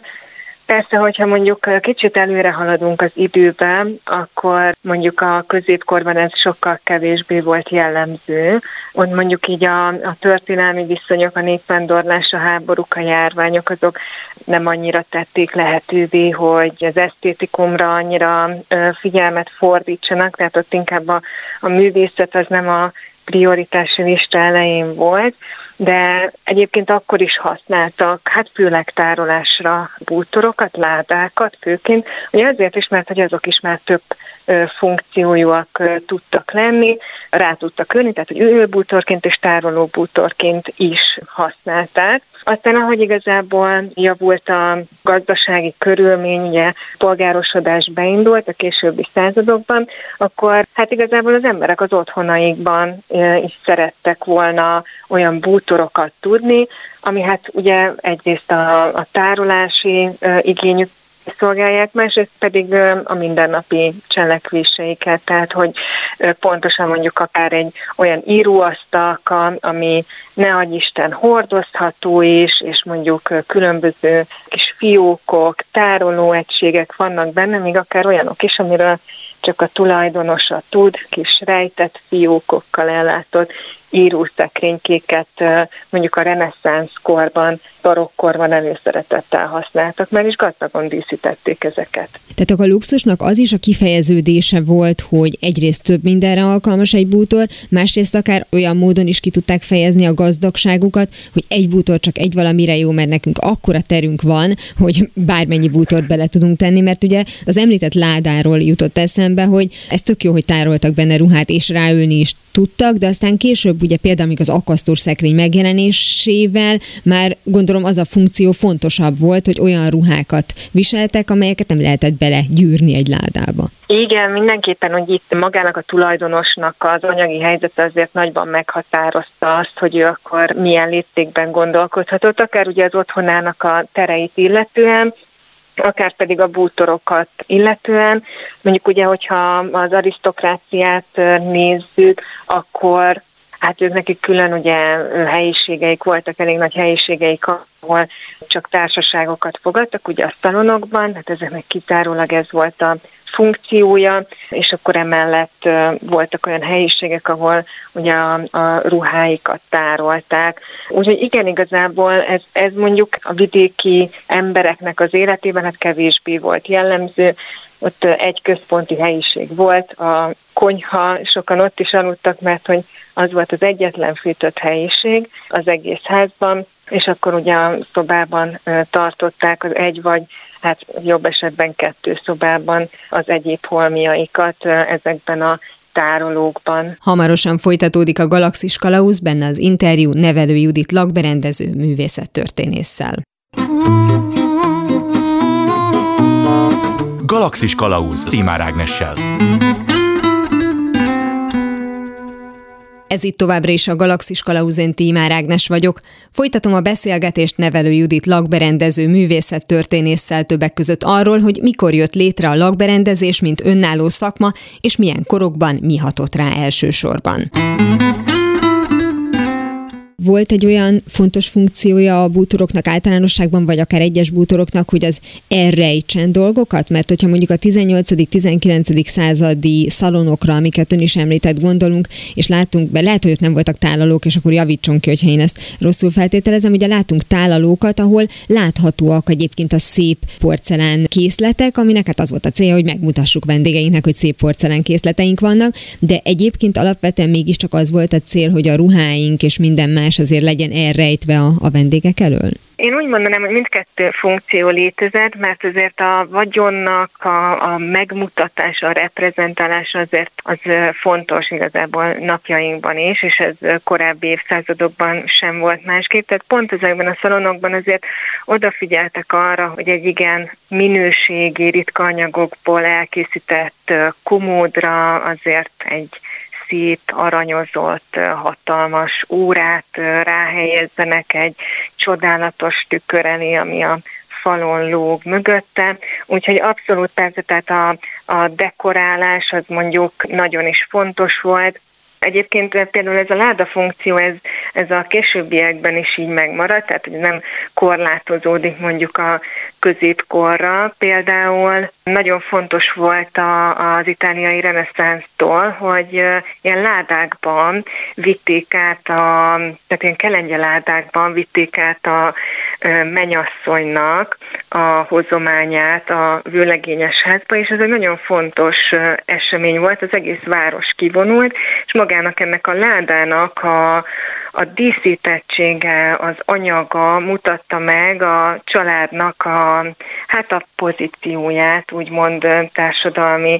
[0.67, 7.39] Persze, hogyha mondjuk kicsit előre haladunk az időben, akkor mondjuk a középkorban ez sokkal kevésbé
[7.39, 8.59] volt jellemző.
[8.93, 13.99] Ott mondjuk így a, a történelmi viszonyok, a néppendorlás, a háborúk, a járványok, azok
[14.45, 18.49] nem annyira tették lehetővé, hogy az esztétikumra annyira
[18.99, 21.21] figyelmet fordítsanak, tehát ott inkább a,
[21.59, 22.91] a művészet az nem a
[23.25, 25.35] prioritási lista elején volt,
[25.77, 33.07] de egyébként akkor is használtak, hát főleg tárolásra bútorokat, ládákat főként, ugye azért is, mert
[33.07, 34.01] hogy azok is már több
[34.77, 36.97] funkciójúak tudtak lenni,
[37.29, 42.21] rá tudtak ülni, tehát hogy ülőbútorként és tárolóbútorként is használták.
[42.43, 49.87] Aztán, ahogy igazából javult a gazdasági körülmény, ugye polgárosodás beindult a későbbi századokban,
[50.17, 53.03] akkor hát igazából az emberek az otthonaikban
[53.43, 55.66] is szerettek volna olyan bútorokat
[56.19, 56.67] tudni,
[57.01, 60.09] ami hát ugye egyrészt a, a tárolási
[60.41, 60.89] igényük
[61.37, 65.71] szolgálják, másrészt pedig a mindennapi cselekvéseiket, tehát hogy
[66.39, 74.25] pontosan mondjuk akár egy olyan íróasztalka, ami ne adj Isten hordozható is, és mondjuk különböző
[74.45, 78.97] kis fiókok, tárolóegységek vannak benne, még akár olyanok is, amiről
[79.39, 83.51] csak a tulajdonosa tud, kis rejtett fiókokkal ellátott
[83.89, 85.27] írószekrénykéket
[85.89, 92.09] mondjuk a reneszánsz korban, barokkorban előszeretettel használtak, mert is gazdagon díszítették ezeket.
[92.35, 97.07] Tehát akkor a luxusnak az is a kifejeződése volt, hogy egyrészt több mindenre alkalmas egy
[97.07, 102.17] bútor, másrészt akár olyan módon is ki tudták fejezni a gazdagságukat, hogy egy bútor csak
[102.17, 107.03] egy valamire jó, mert nekünk akkora terünk van, hogy bármennyi bútort bele tudunk tenni, mert
[107.03, 111.69] ugye az említett ládáról jutott eszembe, hogy ez tök jó, hogy tároltak benne ruhát, és
[111.69, 117.97] ráülni is tudtak, de aztán később ugye például az akasztós szekrény megjelenésével már gondolom az
[117.97, 123.67] a funkció fontosabb volt, hogy olyan ruhákat viseltek, amelyeket nem lehetett belegyűrni egy ládába.
[123.87, 129.95] Igen, mindenképpen, hogy itt magának a tulajdonosnak az anyagi helyzete azért nagyban meghatározta azt, hogy
[129.95, 135.13] ő akkor milyen léptékben gondolkodhatott, akár ugye az otthonának a tereit illetően,
[135.75, 138.23] akár pedig a bútorokat illetően.
[138.61, 141.19] Mondjuk ugye, hogyha az arisztokráciát
[141.51, 143.21] nézzük, akkor
[143.59, 144.75] hát ők nekik külön ugye
[145.25, 147.45] helyiségeik voltak, elég nagy helyiségeik,
[147.79, 148.09] ahol
[148.47, 154.95] csak társaságokat fogadtak, ugye a szalonokban, hát ezeknek kizárólag ez volt a funkciója, és akkor
[154.95, 160.61] emellett voltak olyan helyiségek, ahol ugye a, a ruháikat tárolták.
[160.89, 167.35] Úgyhogy igen, igazából ez, ez mondjuk a vidéki embereknek az életében hát kevésbé volt jellemző,
[167.79, 173.51] ott egy központi helyiség volt, a konyha, sokan ott is aludtak, mert hogy az volt
[173.51, 180.01] az egyetlen fűtött helyiség az egész házban, és akkor ugye a szobában tartották az egy
[180.01, 180.21] vagy
[180.61, 185.59] hát jobb esetben kettő szobában az egyéb holmiaikat ezekben a
[185.93, 186.97] tárolókban.
[186.99, 193.15] Hamarosan folytatódik a Galaxis Kalausz, benne az interjú nevelő Judit lakberendező művészettörténésszel.
[197.25, 199.15] Galaxis Kalauz Timár Ágnessel.
[203.07, 205.99] Ez itt továbbra is a Galaxis Kalauzén Tímár Ágnes vagyok.
[206.31, 212.55] Folytatom a beszélgetést nevelő Judit lakberendező művészettörténésszel többek között arról, hogy mikor jött létre a
[212.55, 217.51] lakberendezés, mint önálló szakma, és milyen korokban mi hatott rá elsősorban.
[220.23, 226.31] Volt egy olyan fontos funkciója a bútoroknak általánosságban, vagy akár egyes bútoroknak, hogy az elrejtsen
[226.31, 226.89] dolgokat?
[226.89, 229.07] Mert hogyha mondjuk a 18.-19.
[229.07, 233.77] századi szalonokra, amiket ön is említett, gondolunk, és látunk, be lehet, hogy ott nem voltak
[233.77, 239.29] tálalók, és akkor javítson ki, hogyha én ezt rosszul feltételezem, ugye látunk tálalókat, ahol láthatóak
[239.29, 244.15] egyébként a szép porcelán készletek, aminek hát az volt a célja, hogy megmutassuk vendégeinknek, hogy
[244.15, 249.43] szép porcelán készleteink vannak, de egyébként alapvetően mégiscsak az volt a cél, hogy a ruháink
[249.43, 252.51] és minden más és azért legyen elrejtve a, a vendégek elől?
[252.77, 258.91] Én úgy mondanám, hogy mindkettő funkció létezett, mert azért a vagyonnak a, a megmutatása, a
[258.91, 260.59] reprezentálása azért az
[260.93, 266.27] fontos igazából napjainkban is, és ez korábbi évszázadokban sem volt másképp.
[266.27, 268.05] Tehát pont ezekben a szalonokban azért
[268.45, 273.93] odafigyeltek arra, hogy egy igen minőségi, ritka anyagokból elkészített
[274.23, 276.19] komódra azért egy
[276.67, 279.85] szép, aranyozott, hatalmas órát
[280.23, 281.55] ráhelyezzenek egy
[281.95, 287.97] csodálatos tükör ami a falon lóg mögötte, úgyhogy abszolút persze, tehát a,
[288.33, 291.79] a dekorálás az mondjuk nagyon is fontos volt,
[292.19, 294.33] Egyébként például ez a láda funkció, ez,
[294.73, 297.41] ez a későbbiekben is így megmaradt, tehát hogy nem
[297.73, 299.41] korlátozódik mondjuk a
[299.93, 300.93] középkorra.
[300.97, 306.13] Például nagyon fontos volt a, az itáliai reneszánsztól, hogy
[306.61, 309.55] ilyen ládákban vitték át, a,
[309.87, 312.33] tehát ilyen kelengye ládákban vitték át a
[313.13, 314.37] menyasszonynak
[314.69, 318.95] a hozományát a vőlegényes házba, és ez egy nagyon fontos
[319.25, 324.05] esemény volt, az egész város kivonult, és magának ennek a ládának a,
[324.59, 329.85] a díszítettsége, az anyaga mutatta meg a családnak a,
[330.27, 333.59] hát a pozícióját, úgymond társadalmi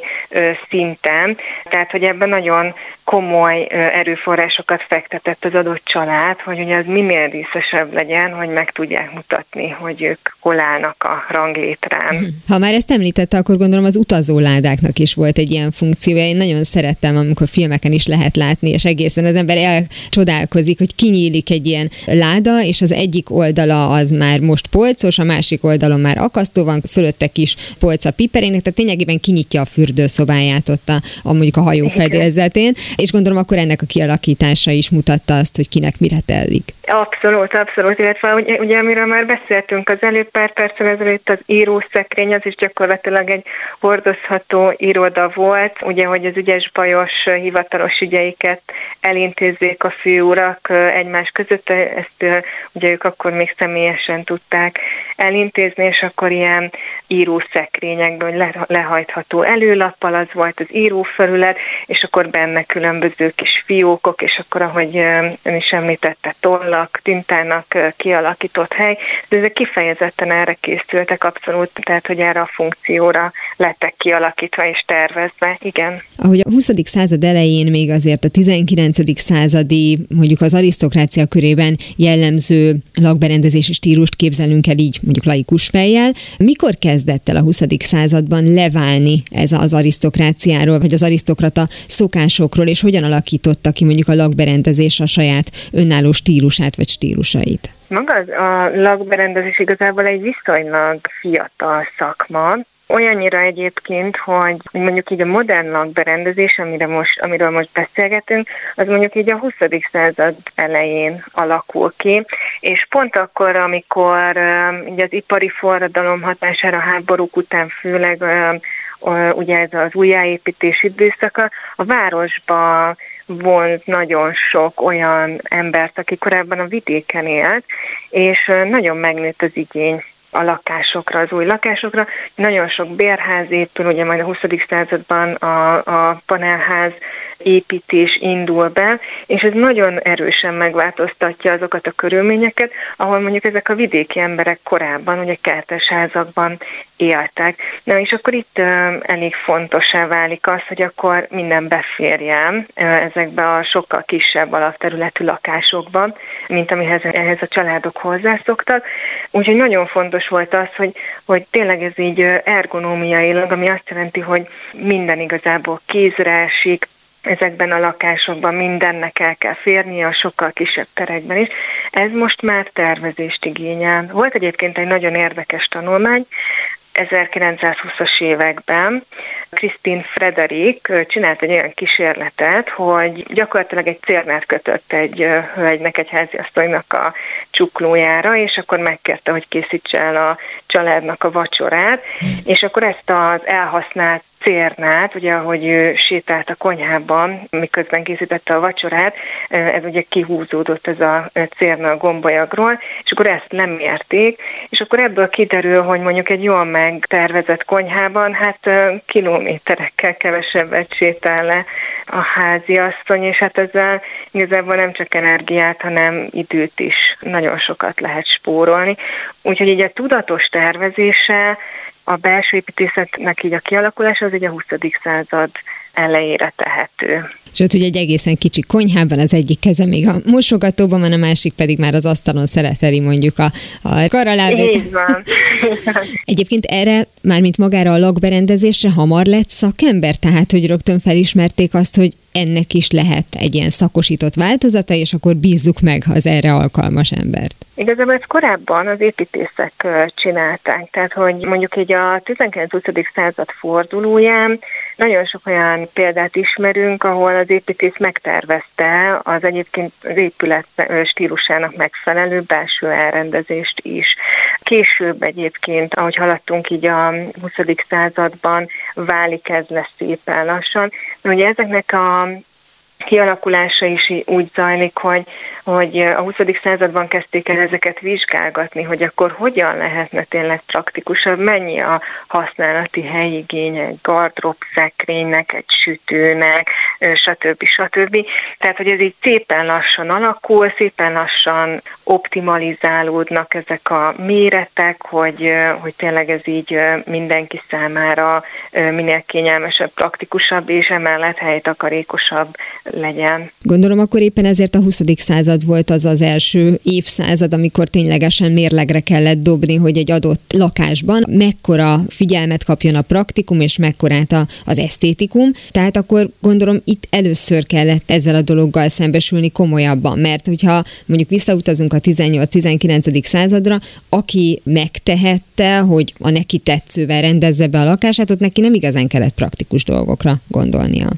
[0.70, 1.38] szinten.
[1.70, 7.94] Tehát, hogy ebben nagyon komoly erőforrásokat fektetett az adott család, hogy ugye az minél díszesebb
[7.94, 12.16] legyen, hogy meg tudják mutatni, hogy ők hol állnak a ranglétrán.
[12.48, 16.24] Ha már ezt említette, akkor gondolom az utazóládáknak is volt egy ilyen funkciója.
[16.24, 21.50] Én nagyon szerettem, amikor filmeken is lehet látni, és egészen az ember elcsodálkozik, hogy kinyílik
[21.50, 26.18] egy ilyen láda, és az egyik oldala az már most polcos, a másik oldalon már
[26.18, 31.58] akasztó van, fölötte kis polca piperének, tehát ténylegében kinyitja a fürdőszobáját ott a, a mondjuk
[31.58, 36.18] a hajó fedélzetén, és gondolom akkor ennek a kialakítása is mutatta azt, hogy kinek mire
[36.26, 36.74] tellik.
[36.88, 42.34] Abszolút, abszolút, illetve ugye, ugye amiről már beszéltünk az előbb pár perccel ezelőtt, az írószekrény,
[42.34, 43.46] az is gyakorlatilag egy
[43.80, 48.62] hordozható iroda volt, ugye, hogy az ügyes bajos hivatalos ügyeiket
[49.00, 54.80] elintézzék a főurak egymás között, ezt ugye ők akkor még személyesen tudták
[55.16, 56.72] elintézni, és akkor ilyen
[57.08, 64.62] írószekrényekből lehajtható előlappal az volt az írófelület, és akkor benne különböző kis fiókok, és akkor,
[64.62, 64.98] ahogy
[65.44, 68.98] ön is említette, tollak, tintának kialakított hely,
[69.30, 75.58] de ezek kifejezetten erre készültek abszolút, tehát hogy erre a funkcióra lettek kialakítva és tervezve,
[75.62, 76.02] igen.
[76.18, 76.70] Ahogy a 20.
[76.84, 79.20] század elején még azért a 19.
[79.20, 86.12] századi, mondjuk az arisztokrácia körében jellemző lakberendezési stílust képzelünk el így mondjuk laikus fejjel.
[86.38, 87.62] Mikor kezdett el a 20.
[87.80, 94.16] században leválni ez az arisztokráciáról, vagy az arisztokrata szokásokról, és hogyan alakította ki mondjuk a
[94.16, 97.70] lakberendezés a saját önálló stílusát vagy stílusait?
[97.88, 102.58] Maga a lakberendezés igazából egy viszonylag fiatal szakma,
[102.90, 109.16] Olyannyira egyébként, hogy mondjuk így a modern lakberendezés, amire most, amiről most beszélgetünk, az mondjuk
[109.16, 109.54] így a 20.
[109.92, 112.26] század elején alakul ki,
[112.60, 114.38] és pont akkor, amikor
[114.90, 118.24] így az ipari forradalom hatására háborúk után főleg
[119.34, 122.96] ugye ez az újjáépítés időszaka, a városba
[123.26, 127.66] vonz nagyon sok olyan embert, aki korábban a vidéken élt,
[128.10, 130.04] és nagyon megnőtt az igény
[130.38, 132.08] a lakásokra, az új lakásokra.
[132.36, 134.38] Nagyon sok bérház épül, ugye majd a 20.
[134.70, 136.92] században a, a panelház
[137.38, 143.76] építés indul be, és ez nagyon erősen megváltoztatja azokat a körülményeket, ahol mondjuk ezek a
[143.76, 146.58] vidéki emberek korábban ugye kertesházakban
[146.98, 147.62] éltek.
[147.84, 148.60] Na és akkor itt
[149.02, 156.16] elég fontosá válik az, hogy akkor minden beférjen ezekbe a sokkal kisebb alapterületű lakásokban,
[156.48, 158.86] mint amihez ehhez a családok hozzászoktak.
[159.32, 160.92] Úgyhogy nagyon fontos volt az, hogy,
[161.26, 166.88] hogy tényleg ez így ergonómiailag, ami azt jelenti, hogy minden igazából kézre esik,
[167.22, 171.48] ezekben a lakásokban mindennek el kell férnie, a sokkal kisebb terekben is.
[171.92, 174.10] Ez most már tervezést igényel.
[174.12, 176.26] Volt egyébként egy nagyon érdekes tanulmány,
[176.98, 179.04] 1920-as években
[179.50, 186.94] Christine Frederik csinált egy olyan kísérletet, hogy gyakorlatilag egy cérnát kötött egy hölgynek, egy háziasszonynak
[186.94, 187.14] a
[187.50, 192.04] csuklójára, és akkor megkérte, hogy készítse el a családnak a vacsorát,
[192.46, 198.60] és akkor ezt az elhasznált cérnát, ugye ahogy ő sétált a konyhában, miközben készítette a
[198.60, 199.16] vacsorát,
[199.50, 205.00] ez ugye kihúzódott ez a cérna a gombolyagról, és akkor ezt nem érték, és akkor
[205.00, 208.70] ebből kiderül, hogy mondjuk egy jól megtervezett konyhában, hát
[209.06, 211.66] kilométerekkel kevesebbet sétál le
[212.06, 218.00] a házi asszony, és hát ezzel igazából nem csak energiát, hanem időt is nagyon sokat
[218.00, 218.96] lehet spórolni.
[219.42, 221.58] Úgyhogy így a tudatos tervezése
[222.10, 224.64] a belső építészetnek így a kialakulása az ugye a 20.
[225.04, 225.50] század
[225.98, 227.30] elejére tehető.
[227.52, 231.54] Sőt, ugye egy egészen kicsi konyhában az egyik keze még a mosogatóban van, a másik
[231.54, 234.76] pedig már az asztalon szereteli mondjuk a, a karalábét.
[234.76, 235.24] Így van.
[236.26, 242.12] Egyébként erre, mármint magára a lakberendezésre hamar lett szakember, tehát hogy rögtön felismerték azt, hogy
[242.32, 247.56] ennek is lehet egy ilyen szakosított változata, és akkor bízzuk meg az erre alkalmas embert.
[247.76, 253.06] Igazából ezt korábban az építészek csinálták, tehát hogy mondjuk így a 19-20.
[253.14, 254.60] század fordulóján
[254.96, 260.68] nagyon sok olyan példát ismerünk, ahol az építész megtervezte az egyébként az épület
[261.06, 264.16] stílusának megfelelő belső elrendezést is.
[264.60, 267.52] Később egyébként, ahogy haladtunk így a 20.
[267.90, 270.92] században, válik ez lesz szépen lassan.
[271.24, 272.30] Ugye ezeknek a
[272.98, 275.24] kialakulása is úgy zajlik, hogy,
[275.72, 276.36] hogy a 20.
[276.64, 283.86] században kezdték el ezeket vizsgálgatni, hogy akkor hogyan lehetne tényleg praktikusabb, mennyi a használati helyigénye
[283.86, 286.70] egy gardrop szekrénynek, egy sütőnek,
[287.14, 287.64] stb.
[287.64, 288.26] stb.
[288.58, 295.94] Tehát, hogy ez így szépen lassan alakul, szépen lassan optimalizálódnak ezek a méretek, hogy, hogy
[295.96, 303.52] tényleg ez így mindenki számára minél kényelmesebb, praktikusabb, és emellett helytakarékosabb legyen.
[303.62, 305.02] Gondolom akkor éppen ezért a 20.
[305.16, 311.24] század volt az az első évszázad, amikor ténylegesen mérlegre kellett dobni, hogy egy adott lakásban
[311.30, 315.52] mekkora figyelmet kapjon a praktikum, és mekkorát a, az esztétikum.
[315.72, 321.94] Tehát akkor gondolom itt először kellett ezzel a dologgal szembesülni komolyabban, mert hogyha mondjuk visszautazunk
[321.94, 323.26] a 18-19.
[323.26, 329.08] századra, aki megtehette, hogy a neki tetszővel rendezze be a lakását, ott neki nem igazán
[329.08, 331.10] kellett praktikus dolgokra gondolnia.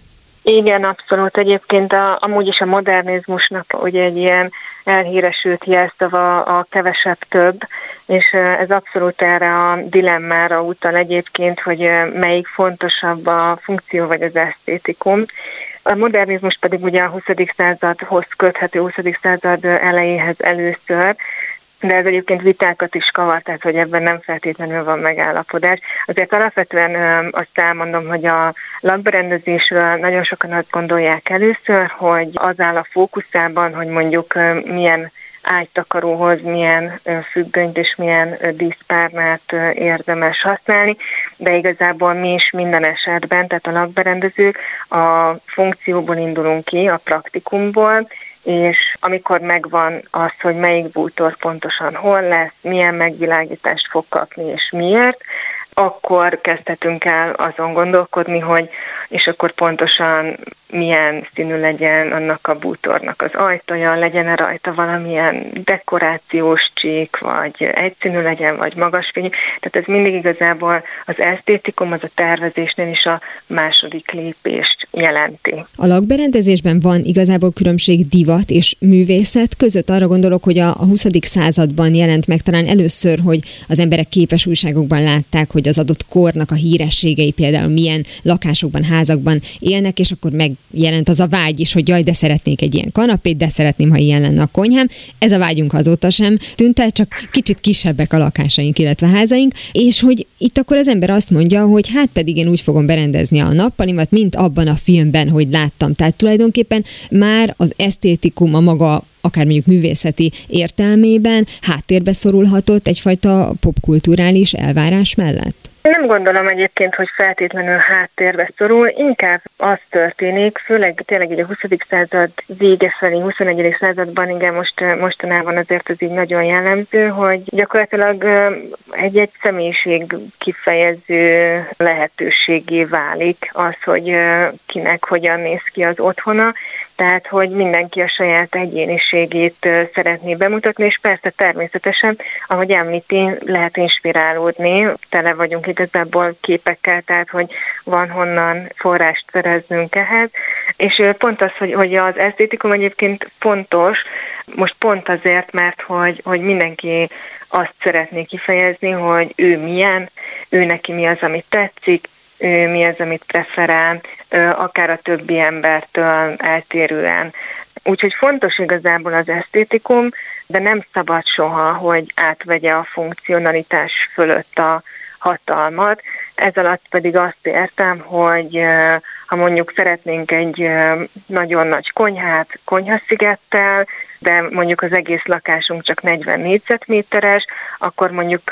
[0.58, 1.38] Igen, abszolút.
[1.38, 4.52] Egyébként a, amúgy is a modernizmusnak ugye egy ilyen
[4.84, 7.60] elhíresült jelszava a kevesebb több,
[8.06, 14.36] és ez abszolút erre a dilemmára utal egyébként, hogy melyik fontosabb a funkció vagy az
[14.36, 15.26] esztétikum.
[15.84, 17.24] A modernizmus pedig ugye a 20.
[17.56, 18.94] századhoz köthető, 20.
[19.22, 21.16] század elejéhez először,
[21.80, 25.80] de ez egyébként vitákat is kavar, tehát hogy ebben nem feltétlenül van megállapodás.
[26.06, 32.76] Azért alapvetően azt elmondom, hogy a lakberendezésről nagyon sokan azt gondolják először, hogy az áll
[32.76, 34.34] a fókuszában, hogy mondjuk
[34.66, 35.12] milyen
[35.42, 37.00] ágytakaróhoz milyen
[37.32, 40.98] függönyt és milyen díszpárnát érdemes használni,
[41.38, 44.58] de igazából mi is minden esetben, tehát a lakberendezők
[44.90, 48.08] a funkcióból indulunk ki, a praktikumból,
[48.44, 54.70] és amikor megvan az, hogy melyik bútor pontosan hol lesz, milyen megvilágítást fog kapni és
[54.72, 55.22] miért,
[55.80, 58.70] akkor kezdhetünk el azon gondolkodni, hogy
[59.10, 60.38] és akkor pontosan
[60.72, 68.22] milyen színű legyen annak a bútornak az ajtaja, legyen-e rajta valamilyen dekorációs csík, vagy egyszínű
[68.22, 69.28] legyen, vagy magas fényű.
[69.60, 75.66] Tehát ez mindig igazából az esztétikum, az a tervezésnél is a második lépést jelenti.
[75.76, 79.90] A lakberendezésben van igazából különbség divat és művészet között.
[79.90, 81.06] Arra gondolok, hogy a 20.
[81.22, 86.52] században jelent meg talán először, hogy az emberek képes újságokban látták, hogy az adott kornak
[86.52, 91.88] a hírességei például milyen lakásokban, házakban élnek, és akkor megjelent az a vágy is, hogy
[91.88, 94.88] jaj, de szeretnék egy ilyen kanapét, de szeretném, ha ilyen lenne a konyhám.
[95.18, 100.00] Ez a vágyunk azóta sem tűnt el, csak kicsit kisebbek a lakásaink, illetve házaink, és
[100.00, 103.54] hogy itt akkor az ember azt mondja, hogy hát pedig én úgy fogom berendezni a
[103.54, 105.94] nappalimat, mint abban a filmben, hogy láttam.
[105.94, 114.54] Tehát tulajdonképpen már az esztétikum, a maga akár mondjuk művészeti értelmében háttérbe szorulhatott egyfajta popkulturális
[114.54, 115.70] elvárás mellett?
[115.82, 121.58] Nem gondolom egyébként, hogy feltétlenül háttérbe szorul, inkább az történik, főleg tényleg így a 20.
[121.90, 123.76] század vége felé, 21.
[123.80, 128.26] században, igen, most, mostanában azért az így nagyon jellemző, hogy gyakorlatilag
[128.92, 134.16] egy-egy személyiség kifejező lehetőségé válik az, hogy
[134.66, 136.54] kinek hogyan néz ki az otthona,
[137.00, 144.88] tehát hogy mindenki a saját egyéniségét szeretné bemutatni, és persze természetesen, ahogy említi, lehet inspirálódni,
[145.10, 147.52] tele vagyunk igazából képekkel, tehát hogy
[147.84, 150.30] van honnan forrást szereznünk ehhez,
[150.78, 154.00] és pont az, hogy, hogy az esztétikum egyébként fontos,
[154.56, 157.10] most pont azért, mert hogy, hogy mindenki
[157.48, 160.10] azt szeretné kifejezni, hogy ő milyen,
[160.50, 162.08] ő neki mi az, ami tetszik,
[162.40, 164.02] mi az, amit preferál,
[164.56, 167.34] akár a többi embertől eltérően.
[167.84, 170.10] Úgyhogy fontos igazából az esztétikum,
[170.48, 174.82] de nem szabad soha, hogy átvegye a funkcionalitás fölött a
[175.18, 176.02] hatalmat.
[176.36, 178.64] Ez alatt pedig azt értem, hogy
[179.26, 180.70] ha mondjuk szeretnénk egy
[181.26, 183.88] nagyon nagy konyhát konyhaszigettel,
[184.20, 187.46] de mondjuk az egész lakásunk csak 40 négyzetméteres,
[187.78, 188.44] akkor mondjuk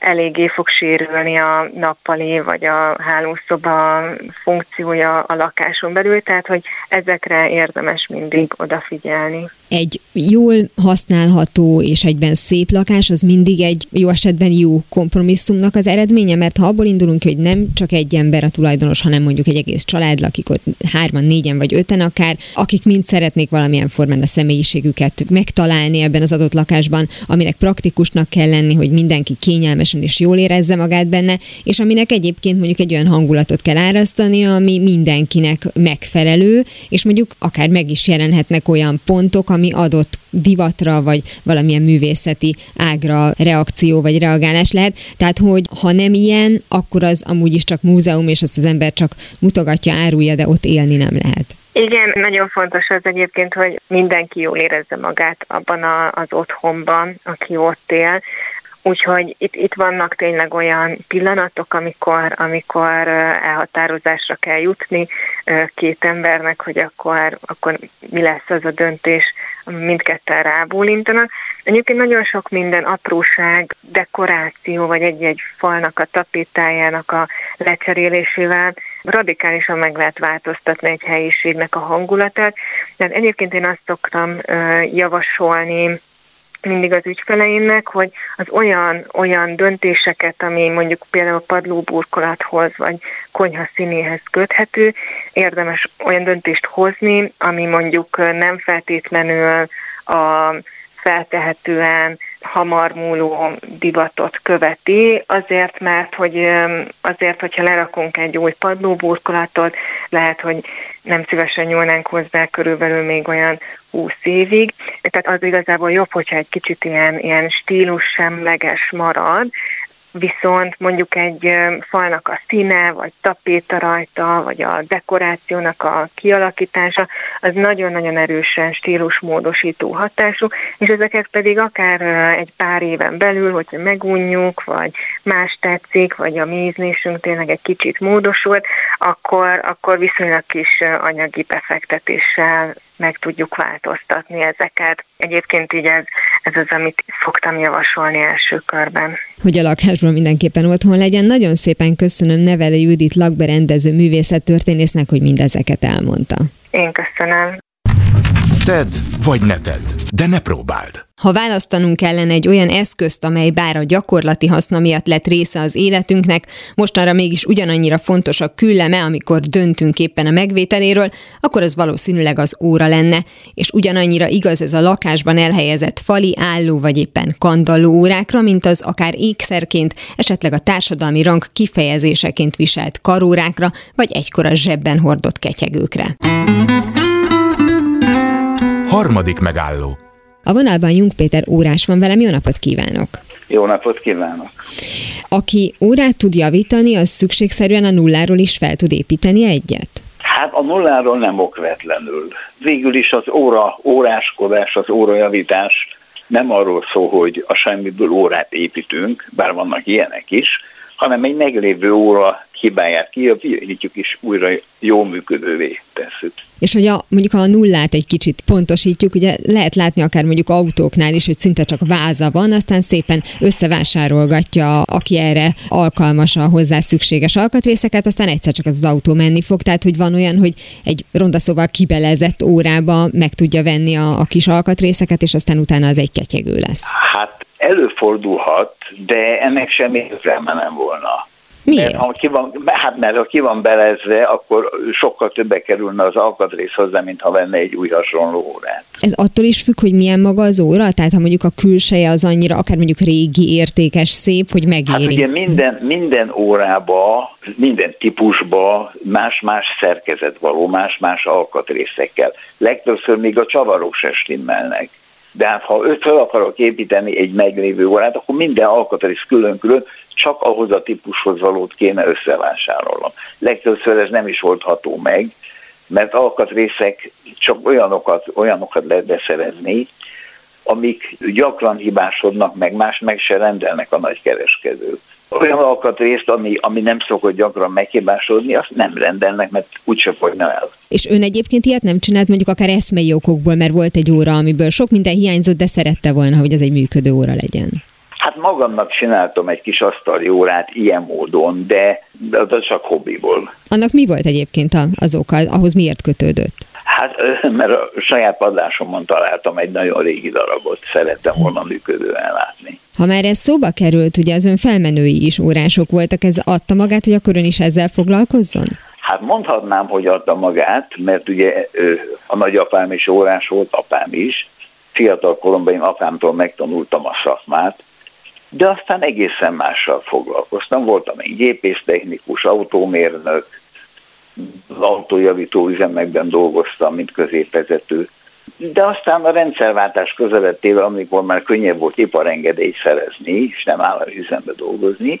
[0.00, 4.02] eléggé fog sérülni a nappali vagy a hálószoba
[4.42, 12.34] funkciója a lakáson belül, tehát hogy ezekre érdemes mindig odafigyelni egy jól használható és egyben
[12.34, 17.22] szép lakás az mindig egy jó esetben jó kompromisszumnak az eredménye, mert ha abból indulunk
[17.22, 21.24] hogy nem csak egy ember a tulajdonos, hanem mondjuk egy egész család lakik ott hárman,
[21.24, 26.52] négyen vagy öten akár, akik mind szeretnék valamilyen formán a személyiségüket megtalálni ebben az adott
[26.52, 32.12] lakásban, aminek praktikusnak kell lenni, hogy mindenki kényelmesen és jól érezze magát benne, és aminek
[32.12, 38.08] egyébként mondjuk egy olyan hangulatot kell árasztani, ami mindenkinek megfelelő, és mondjuk akár meg is
[38.08, 44.98] jelenhetnek olyan pontok, ami adott divatra, vagy valamilyen művészeti ágra reakció, vagy reagálás lehet.
[45.16, 48.92] Tehát, hogy ha nem ilyen, akkor az amúgy is csak múzeum, és azt az ember
[48.92, 51.46] csak mutogatja, árulja, de ott élni nem lehet.
[51.72, 57.56] Igen, nagyon fontos az egyébként, hogy mindenki jól érezze magát abban a, az otthonban, aki
[57.56, 58.22] ott él.
[58.82, 65.06] Úgyhogy itt, itt vannak tényleg olyan pillanatok, amikor, amikor elhatározásra kell jutni
[65.74, 67.78] két embernek, hogy akkor, akkor
[68.10, 71.30] mi lesz az a döntés, mindketten rábólintanak.
[71.62, 79.96] Egyébként nagyon sok minden apróság, dekoráció, vagy egy-egy falnak a tapétájának a lecserélésével radikálisan meg
[79.96, 82.54] lehet változtatni egy helyiségnek a hangulatát.
[82.96, 84.36] Tehát egyébként én azt szoktam
[84.92, 86.00] javasolni
[86.66, 92.96] mindig az ügyfeleimnek, hogy az olyan, olyan döntéseket, ami mondjuk például padlóburkolathoz vagy
[93.32, 94.94] konyha színéhez köthető,
[95.32, 99.68] érdemes olyan döntést hozni, ami mondjuk nem feltétlenül
[100.04, 100.54] a
[101.00, 106.48] feltehetően hamar múló divatot követi, azért, mert hogy
[107.00, 109.76] azért, hogyha lerakunk egy új padlóburkolatot,
[110.08, 110.64] lehet, hogy
[111.02, 113.58] nem szívesen nyúlnánk hozzá körülbelül még olyan
[113.90, 114.72] 20 évig.
[115.02, 119.48] Tehát az igazából jobb, hogyha egy kicsit ilyen, ilyen stílus semleges marad,
[120.12, 127.08] viszont mondjuk egy falnak a színe, vagy tapéta rajta, vagy a dekorációnak a kialakítása,
[127.40, 130.46] az nagyon-nagyon erősen stílusmódosító hatású,
[130.78, 132.00] és ezeket pedig akár
[132.38, 134.90] egy pár éven belül, hogyha megunjuk, vagy
[135.22, 138.66] más tetszik, vagy a mi ízlésünk tényleg egy kicsit módosult,
[138.98, 145.04] akkor, akkor viszonylag kis anyagi befektetéssel meg tudjuk változtatni ezeket.
[145.16, 146.04] Egyébként így ez,
[146.42, 149.16] ez az, amit szoktam javasolni első körben.
[149.42, 151.24] Hogy a lakásban mindenképpen otthon legyen.
[151.24, 156.36] Nagyon szépen köszönöm Nevele Judit lakberendező művészettörténésznek, hogy mindezeket elmondta.
[156.70, 157.58] Én köszönöm.
[158.70, 158.88] Tedd
[159.24, 160.90] vagy ne tedd, de ne próbáld.
[161.20, 165.74] Ha választanunk kellene egy olyan eszközt, amely bár a gyakorlati haszna miatt lett része az
[165.74, 171.10] életünknek, mostanra mégis ugyanannyira fontos a külleme, amikor döntünk éppen a megvételéről,
[171.40, 173.24] akkor az valószínűleg az óra lenne.
[173.54, 178.80] És ugyanannyira igaz ez a lakásban elhelyezett fali, álló vagy éppen kandalló órákra, mint az
[178.80, 186.16] akár ékszerként, esetleg a társadalmi rang kifejezéseként viselt karórákra, vagy egykor a zsebben hordott ketyegőkre.
[188.90, 189.98] Harmadik megálló.
[190.44, 193.08] A vonalban Jung Péter órás van velem, jó napot kívánok!
[193.46, 194.50] Jó napot kívánok!
[195.28, 199.88] Aki órát tud javítani, az szükségszerűen a nulláról is fel tud építeni egyet?
[200.18, 202.28] Hát a nulláról nem okvetlenül.
[202.58, 209.24] Végül is az óra, óráskodás, az órajavítás nem arról szól, hogy a semmiből órát építünk,
[209.36, 210.48] bár vannak ilyenek is,
[210.96, 214.48] hanem egy meglévő óra hibáját kijavítjuk és újra
[214.78, 216.32] jó működővé tesszük.
[216.58, 221.14] És hogy a, mondjuk a nullát egy kicsit pontosítjuk, ugye lehet látni akár mondjuk autóknál
[221.14, 227.36] is, hogy szinte csak váza van, aztán szépen összevásárolgatja, aki erre alkalmas a hozzá szükséges
[227.36, 229.62] alkatrészeket, aztán egyszer csak az, az autó menni fog.
[229.62, 230.52] Tehát, hogy van olyan, hogy
[230.84, 235.86] egy ronda szóval kibelezett órába meg tudja venni a, a kis alkatrészeket, és aztán utána
[235.86, 236.84] az egy ketyegő lesz.
[237.12, 238.74] Hát előfordulhat,
[239.06, 241.28] de ennek semmi értelme nem volna.
[241.64, 241.92] Miért?
[241.92, 246.16] Mert ha ki van, hát mert ha ki van belezve, akkor sokkal többe kerülne az
[246.16, 248.84] alkatrész hozzá, mint ha venne egy új hasonló órát.
[249.00, 250.92] Ez attól is függ, hogy milyen maga az óra?
[250.92, 255.02] Tehát ha mondjuk a külseje az annyira, akár mondjuk régi, értékes, szép, hogy megéri.
[255.02, 262.32] Hát ugye minden, minden órába, minden típusba más-más szerkezet való, más-más alkatrészekkel.
[262.58, 264.88] Legtöbbször még a csavarok se stimmelnek.
[265.32, 269.84] De hát ha őt fel akarok építeni egy meglévő órát, akkor minden alkatrész külön-külön,
[270.14, 273.10] csak ahhoz a típushoz valót kéne összevásárolnom.
[273.38, 275.30] Legtöbbször ez nem is oldható meg,
[275.86, 279.88] mert alkatrészek csak olyanokat, olyanokat lehet beszerezni,
[280.62, 285.00] amik gyakran hibásodnak meg, más meg se rendelnek a nagykereskedők.
[285.28, 290.70] Olyan alkatrészt, ami, ami nem szokott gyakran meghibásodni, azt nem rendelnek, mert úgyse fogyna el.
[290.88, 294.70] És ön egyébként ilyet nem csinált mondjuk akár eszmei okokból, mert volt egy óra, amiből
[294.70, 297.70] sok minden hiányzott, de szerette volna, hogy ez egy működő óra legyen.
[298.20, 303.52] Hát magamnak csináltam egy kis asztali órát ilyen módon, de, de az csak hobbiból.
[303.68, 306.54] Annak mi volt egyébként az oka, ahhoz miért kötődött?
[306.84, 307.16] Hát,
[307.52, 312.80] mert a saját padlásomon találtam egy nagyon régi darabot, szerettem volna működően látni.
[312.96, 317.04] Ha már ez szóba került, ugye az ön felmenői is órások voltak, ez adta magát,
[317.04, 318.66] hogy akkor ön is ezzel foglalkozzon?
[319.00, 321.68] Hát mondhatnám, hogy adta magát, mert ugye
[322.26, 324.48] a nagyapám is órás volt, apám is.
[324.92, 327.82] Fiatal koromban én apámtól megtanultam a szakmát,
[328.50, 330.84] de aztán egészen mással foglalkoztam.
[330.84, 333.46] Voltam egy gépésztechnikus, autómérnök,
[334.78, 338.08] autójavító üzemekben dolgoztam, mint középvezető.
[338.56, 344.52] De aztán a rendszerváltás közelettével, amikor már könnyebb volt iparengedélyt szerezni, és nem állami üzembe
[344.56, 345.20] dolgozni,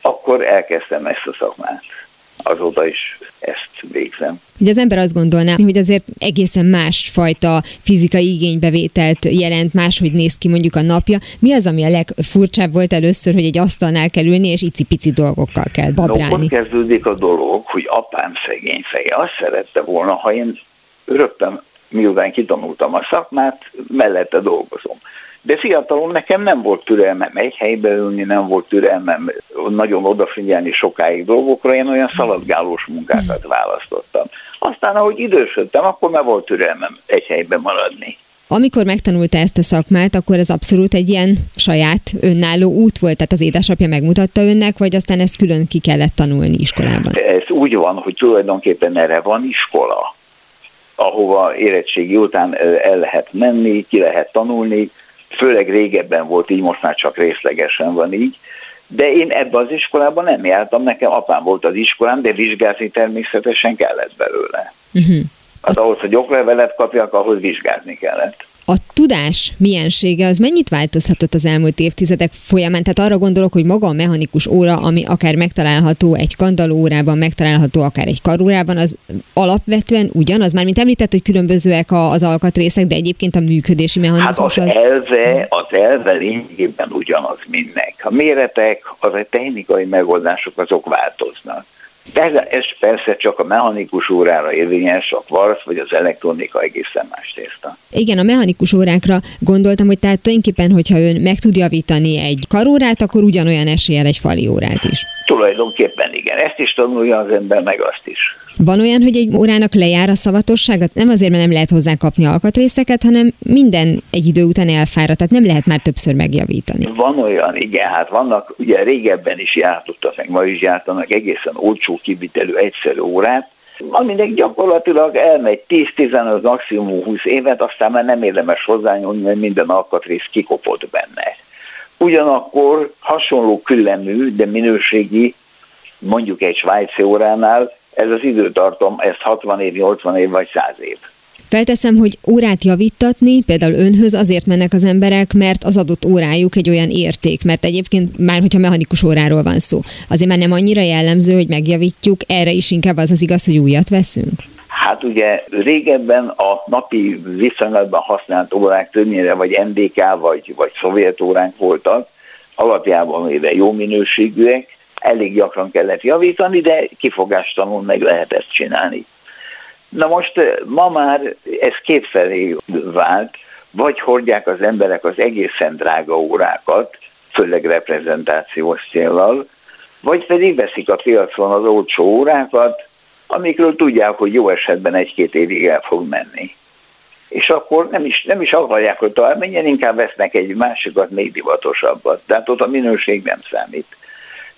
[0.00, 1.82] akkor elkezdtem ezt a szakmát
[2.42, 4.40] azóta is ezt végzem.
[4.60, 10.48] Ugye az ember azt gondolná, hogy azért egészen másfajta fizikai igénybevételt jelent, máshogy néz ki
[10.48, 11.18] mondjuk a napja.
[11.38, 15.64] Mi az, ami a legfurcsább volt először, hogy egy asztalnál kell ülni, és icipici dolgokkal
[15.72, 16.34] kell babrálni?
[16.34, 20.58] No, ott kezdődik a dolog, hogy apám szegény feje azt szerette volna, ha én
[21.04, 21.60] rögtön
[21.90, 24.96] miután kitanultam a szakmát, mellette dolgozom.
[25.42, 29.30] De fiatalon nekem nem volt türelmem egy helybe ülni, nem volt türelmem
[29.68, 34.26] nagyon odafigyelni sokáig dolgokra, én olyan szaladgálós munkákat választottam.
[34.58, 38.16] Aztán, ahogy idősödtem, akkor már volt türelmem egy helyben maradni.
[38.48, 43.32] Amikor megtanulta ezt a szakmát, akkor ez abszolút egy ilyen saját önálló út volt, tehát
[43.32, 47.12] az édesapja megmutatta önnek, vagy aztán ezt külön ki kellett tanulni iskolában?
[47.14, 50.14] Ez úgy van, hogy tulajdonképpen erre van iskola,
[50.94, 54.90] ahova érettségi után el lehet menni, ki lehet tanulni,
[55.30, 58.38] főleg régebben volt így, most már csak részlegesen van így,
[58.86, 63.76] de én ebbe az iskolában nem jártam, nekem apám volt az iskolám, de vizsgázni természetesen
[63.76, 64.72] kellett belőle.
[64.94, 65.20] Uh-huh.
[65.62, 71.44] Hát ahhoz, hogy oklevelet kapjak, ahhoz vizsgázni kellett a tudás miensége az mennyit változhatott az
[71.44, 72.82] elmúlt évtizedek folyamán?
[72.82, 77.82] Tehát arra gondolok, hogy maga a mechanikus óra, ami akár megtalálható egy kandalló órában, megtalálható
[77.82, 78.96] akár egy karórában, az
[79.32, 80.52] alapvetően ugyanaz?
[80.52, 84.76] Már mint említett, hogy különbözőek az alkatrészek, de egyébként a működési mechanizmus hát az...
[84.76, 84.82] az...
[84.82, 87.94] elve, az elve lényegében ugyanaz mindnek.
[88.02, 91.64] A méretek, az a technikai megoldások azok változnak.
[92.12, 97.32] De ez persze csak a mechanikus órára érvényes, a kvarc vagy az elektronika egészen más
[97.34, 97.76] tészta.
[97.90, 103.02] Igen, a mechanikus órákra gondoltam, hogy tehát tulajdonképpen, hogyha ön meg tud javítani egy karórát,
[103.02, 105.06] akkor ugyanolyan eséllyel egy fali órát is.
[105.26, 108.36] Tulajdonképpen igen, ezt is tanulja az ember, meg azt is.
[108.64, 110.86] Van olyan, hogy egy órának lejár a szavatossága?
[110.94, 115.32] Nem azért, mert nem lehet hozzá kapni alkatrészeket, hanem minden egy idő után elfáradt, tehát
[115.32, 116.88] nem lehet már többször megjavítani.
[116.94, 121.98] Van olyan, igen, hát vannak, ugye régebben is jártottak, meg ma is gyártanak egészen olcsó
[122.02, 123.50] kivitelű egyszerű órát,
[123.90, 130.28] aminek gyakorlatilag elmegy 10-15, maximum 20 évet, aztán már nem érdemes hozzányúlni, mert minden alkatrész
[130.30, 131.36] kikopott benne.
[131.98, 135.34] Ugyanakkor hasonló küllemű, de minőségi,
[135.98, 140.96] mondjuk egy svájci óránál, ez az időtartom, ez 60 év, 80 év vagy 100 év.
[141.48, 146.68] Felteszem, hogy órát javítatni, például önhöz azért mennek az emberek, mert az adott órájuk egy
[146.68, 151.34] olyan érték, mert egyébként már, hogyha mechanikus óráról van szó, azért már nem annyira jellemző,
[151.34, 154.40] hogy megjavítjuk, erre is inkább az az igaz, hogy újat veszünk.
[154.66, 161.56] Hát ugye régebben a napi viszonylatban használt órák többnyire vagy NDK vagy, vagy szovjet óránk
[161.56, 162.08] voltak,
[162.54, 169.04] alapjában véve jó minőségűek, elég gyakran kellett javítani, de kifogástalanul meg lehet ezt csinálni.
[169.88, 172.56] Na most eh, ma már ez kétfelé
[172.92, 173.34] vált,
[173.70, 176.98] vagy hordják az emberek az egészen drága órákat,
[177.32, 179.48] főleg reprezentációs célral,
[180.00, 182.88] vagy pedig veszik a piacon az olcsó órákat,
[183.26, 186.54] amikről tudják, hogy jó esetben egy-két évig el fog menni.
[187.28, 191.32] És akkor nem is, nem is akarják, hogy tovább menjen, inkább vesznek egy másikat, még
[191.32, 192.22] divatosabbat.
[192.26, 193.96] Tehát ott a minőség nem számít.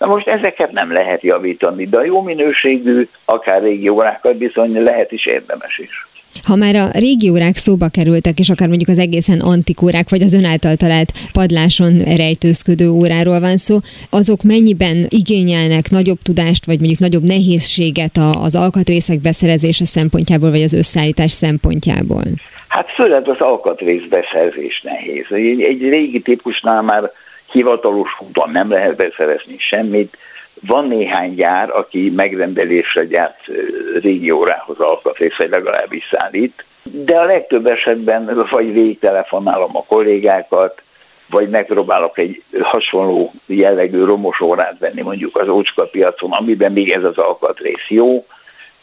[0.02, 5.12] Na most ezeket nem lehet javítani, de a jó minőségű, akár régi órákat bizony lehet
[5.12, 6.06] is érdemes is.
[6.44, 10.22] Ha már a régi órák szóba kerültek, és akár mondjuk az egészen antik órák, vagy
[10.22, 13.78] az ön által talált padláson rejtőzködő óráról van szó,
[14.10, 20.72] azok mennyiben igényelnek nagyobb tudást, vagy mondjuk nagyobb nehézséget az alkatrészek beszerezése szempontjából, vagy az
[20.72, 22.24] összeállítás szempontjából?
[22.68, 25.26] Hát főleg az alkatrész beszerzés nehéz.
[25.30, 27.10] Egy, egy régi típusnál már
[27.52, 30.16] hivatalos úton nem lehet beszerezni semmit.
[30.66, 33.40] Van néhány gyár, aki megrendelésre gyárt
[34.00, 40.82] régi órához alkatrész, vagy legalábbis szállít, de a legtöbb esetben vagy végtelefonálom a kollégákat,
[41.30, 47.04] vagy megpróbálok egy hasonló jellegű romos órát venni mondjuk az ócska piacon, amiben még ez
[47.04, 48.26] az alkatrész jó,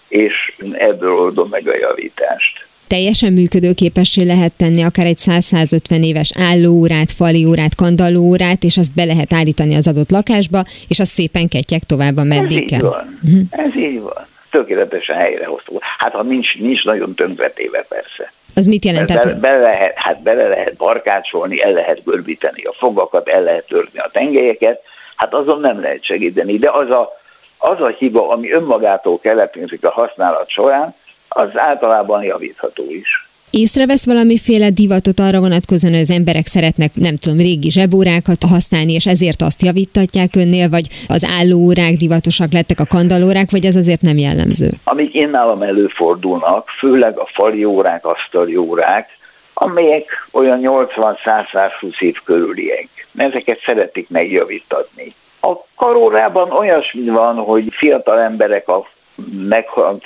[0.07, 7.11] és ebből oldom meg a javítást teljesen működőképessé lehet tenni akár egy 100-150 éves állóórát,
[7.11, 12.17] faliórát, kandallóórát, és azt be lehet állítani az adott lakásba, és az szépen ketyek tovább,
[12.17, 13.19] ameddig Ez így van.
[13.23, 13.41] Uh-huh.
[13.49, 14.27] Ez így van.
[14.51, 15.79] Tökéletesen helyrehozható.
[15.97, 18.31] Hát ha nincs, nincs nagyon tönkretéve persze.
[18.55, 19.07] Az mit jelent?
[19.07, 23.99] Be, be, lehet, hát bele lehet barkácsolni, el lehet görbíteni a fogakat, el lehet törni
[23.99, 24.81] a tengelyeket,
[25.15, 27.09] hát azon nem lehet segíteni, de az a,
[27.57, 30.95] az a hiba, ami önmagától keletkezik a használat során,
[31.29, 33.27] az általában javítható is.
[33.51, 39.05] Észrevesz valamiféle divatot arra vonatkozóan, hogy az emberek szeretnek, nem tudom, régi zsebórákat használni, és
[39.05, 44.17] ezért azt javítatják önnél, vagy az állóórák divatosak lettek a kandalórák, vagy ez azért nem
[44.17, 44.69] jellemző?
[44.83, 49.17] Amik én nálam előfordulnak, főleg a fali órák, asztali órák,
[49.53, 52.87] amelyek olyan 80-100-120 év körüliek.
[53.15, 55.13] Ezeket szeretik megjavítatni.
[55.41, 58.87] A karórában olyasmi van, hogy fiatal emberek a
[59.47, 60.05] meghalt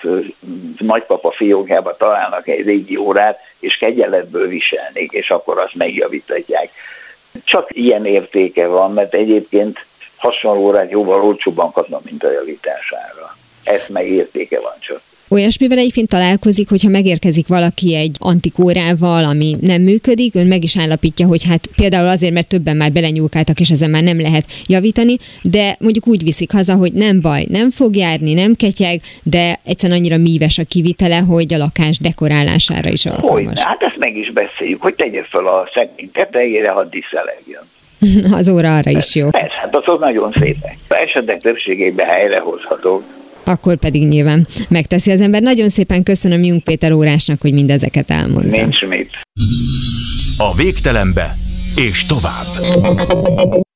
[0.79, 6.69] nagypapa fiókjába találnak egy régi órát, és kegyeletből viselnék, és akkor azt megjavítatják.
[7.43, 9.85] Csak ilyen értéke van, mert egyébként
[10.17, 13.37] hasonló órát jóval olcsóbban kapnak, mint a javítására.
[13.63, 15.01] Ez meg értéke van csak.
[15.29, 21.27] Olyasmivel egyébként találkozik, hogyha megérkezik valaki egy antikórával, ami nem működik, ön meg is állapítja,
[21.27, 25.75] hogy hát például azért, mert többen már belenyúlkáltak, és ezen már nem lehet javítani, de
[25.79, 30.17] mondjuk úgy viszik haza, hogy nem baj, nem fog járni, nem ketyeg, de egyszerűen annyira
[30.17, 33.45] míves a kivitele, hogy a lakás dekorálására is alkalmas.
[33.45, 37.61] Hogy, hát ezt meg is beszéljük, hogy tegye fel a szegmény tetejére, ha diszelegjen.
[38.39, 39.29] az óra arra is jó.
[39.29, 40.77] Persze, hát azok nagyon szépek.
[40.87, 43.03] Esetleg többségében helyrehozhatók
[43.45, 45.41] akkor pedig nyilván megteszi az ember.
[45.41, 48.61] Nagyon szépen köszönöm Jung Péter órásnak, hogy mindezeket elmondta.
[48.61, 49.09] Nincs mit.
[50.37, 51.35] A végtelenbe
[51.75, 52.45] és tovább.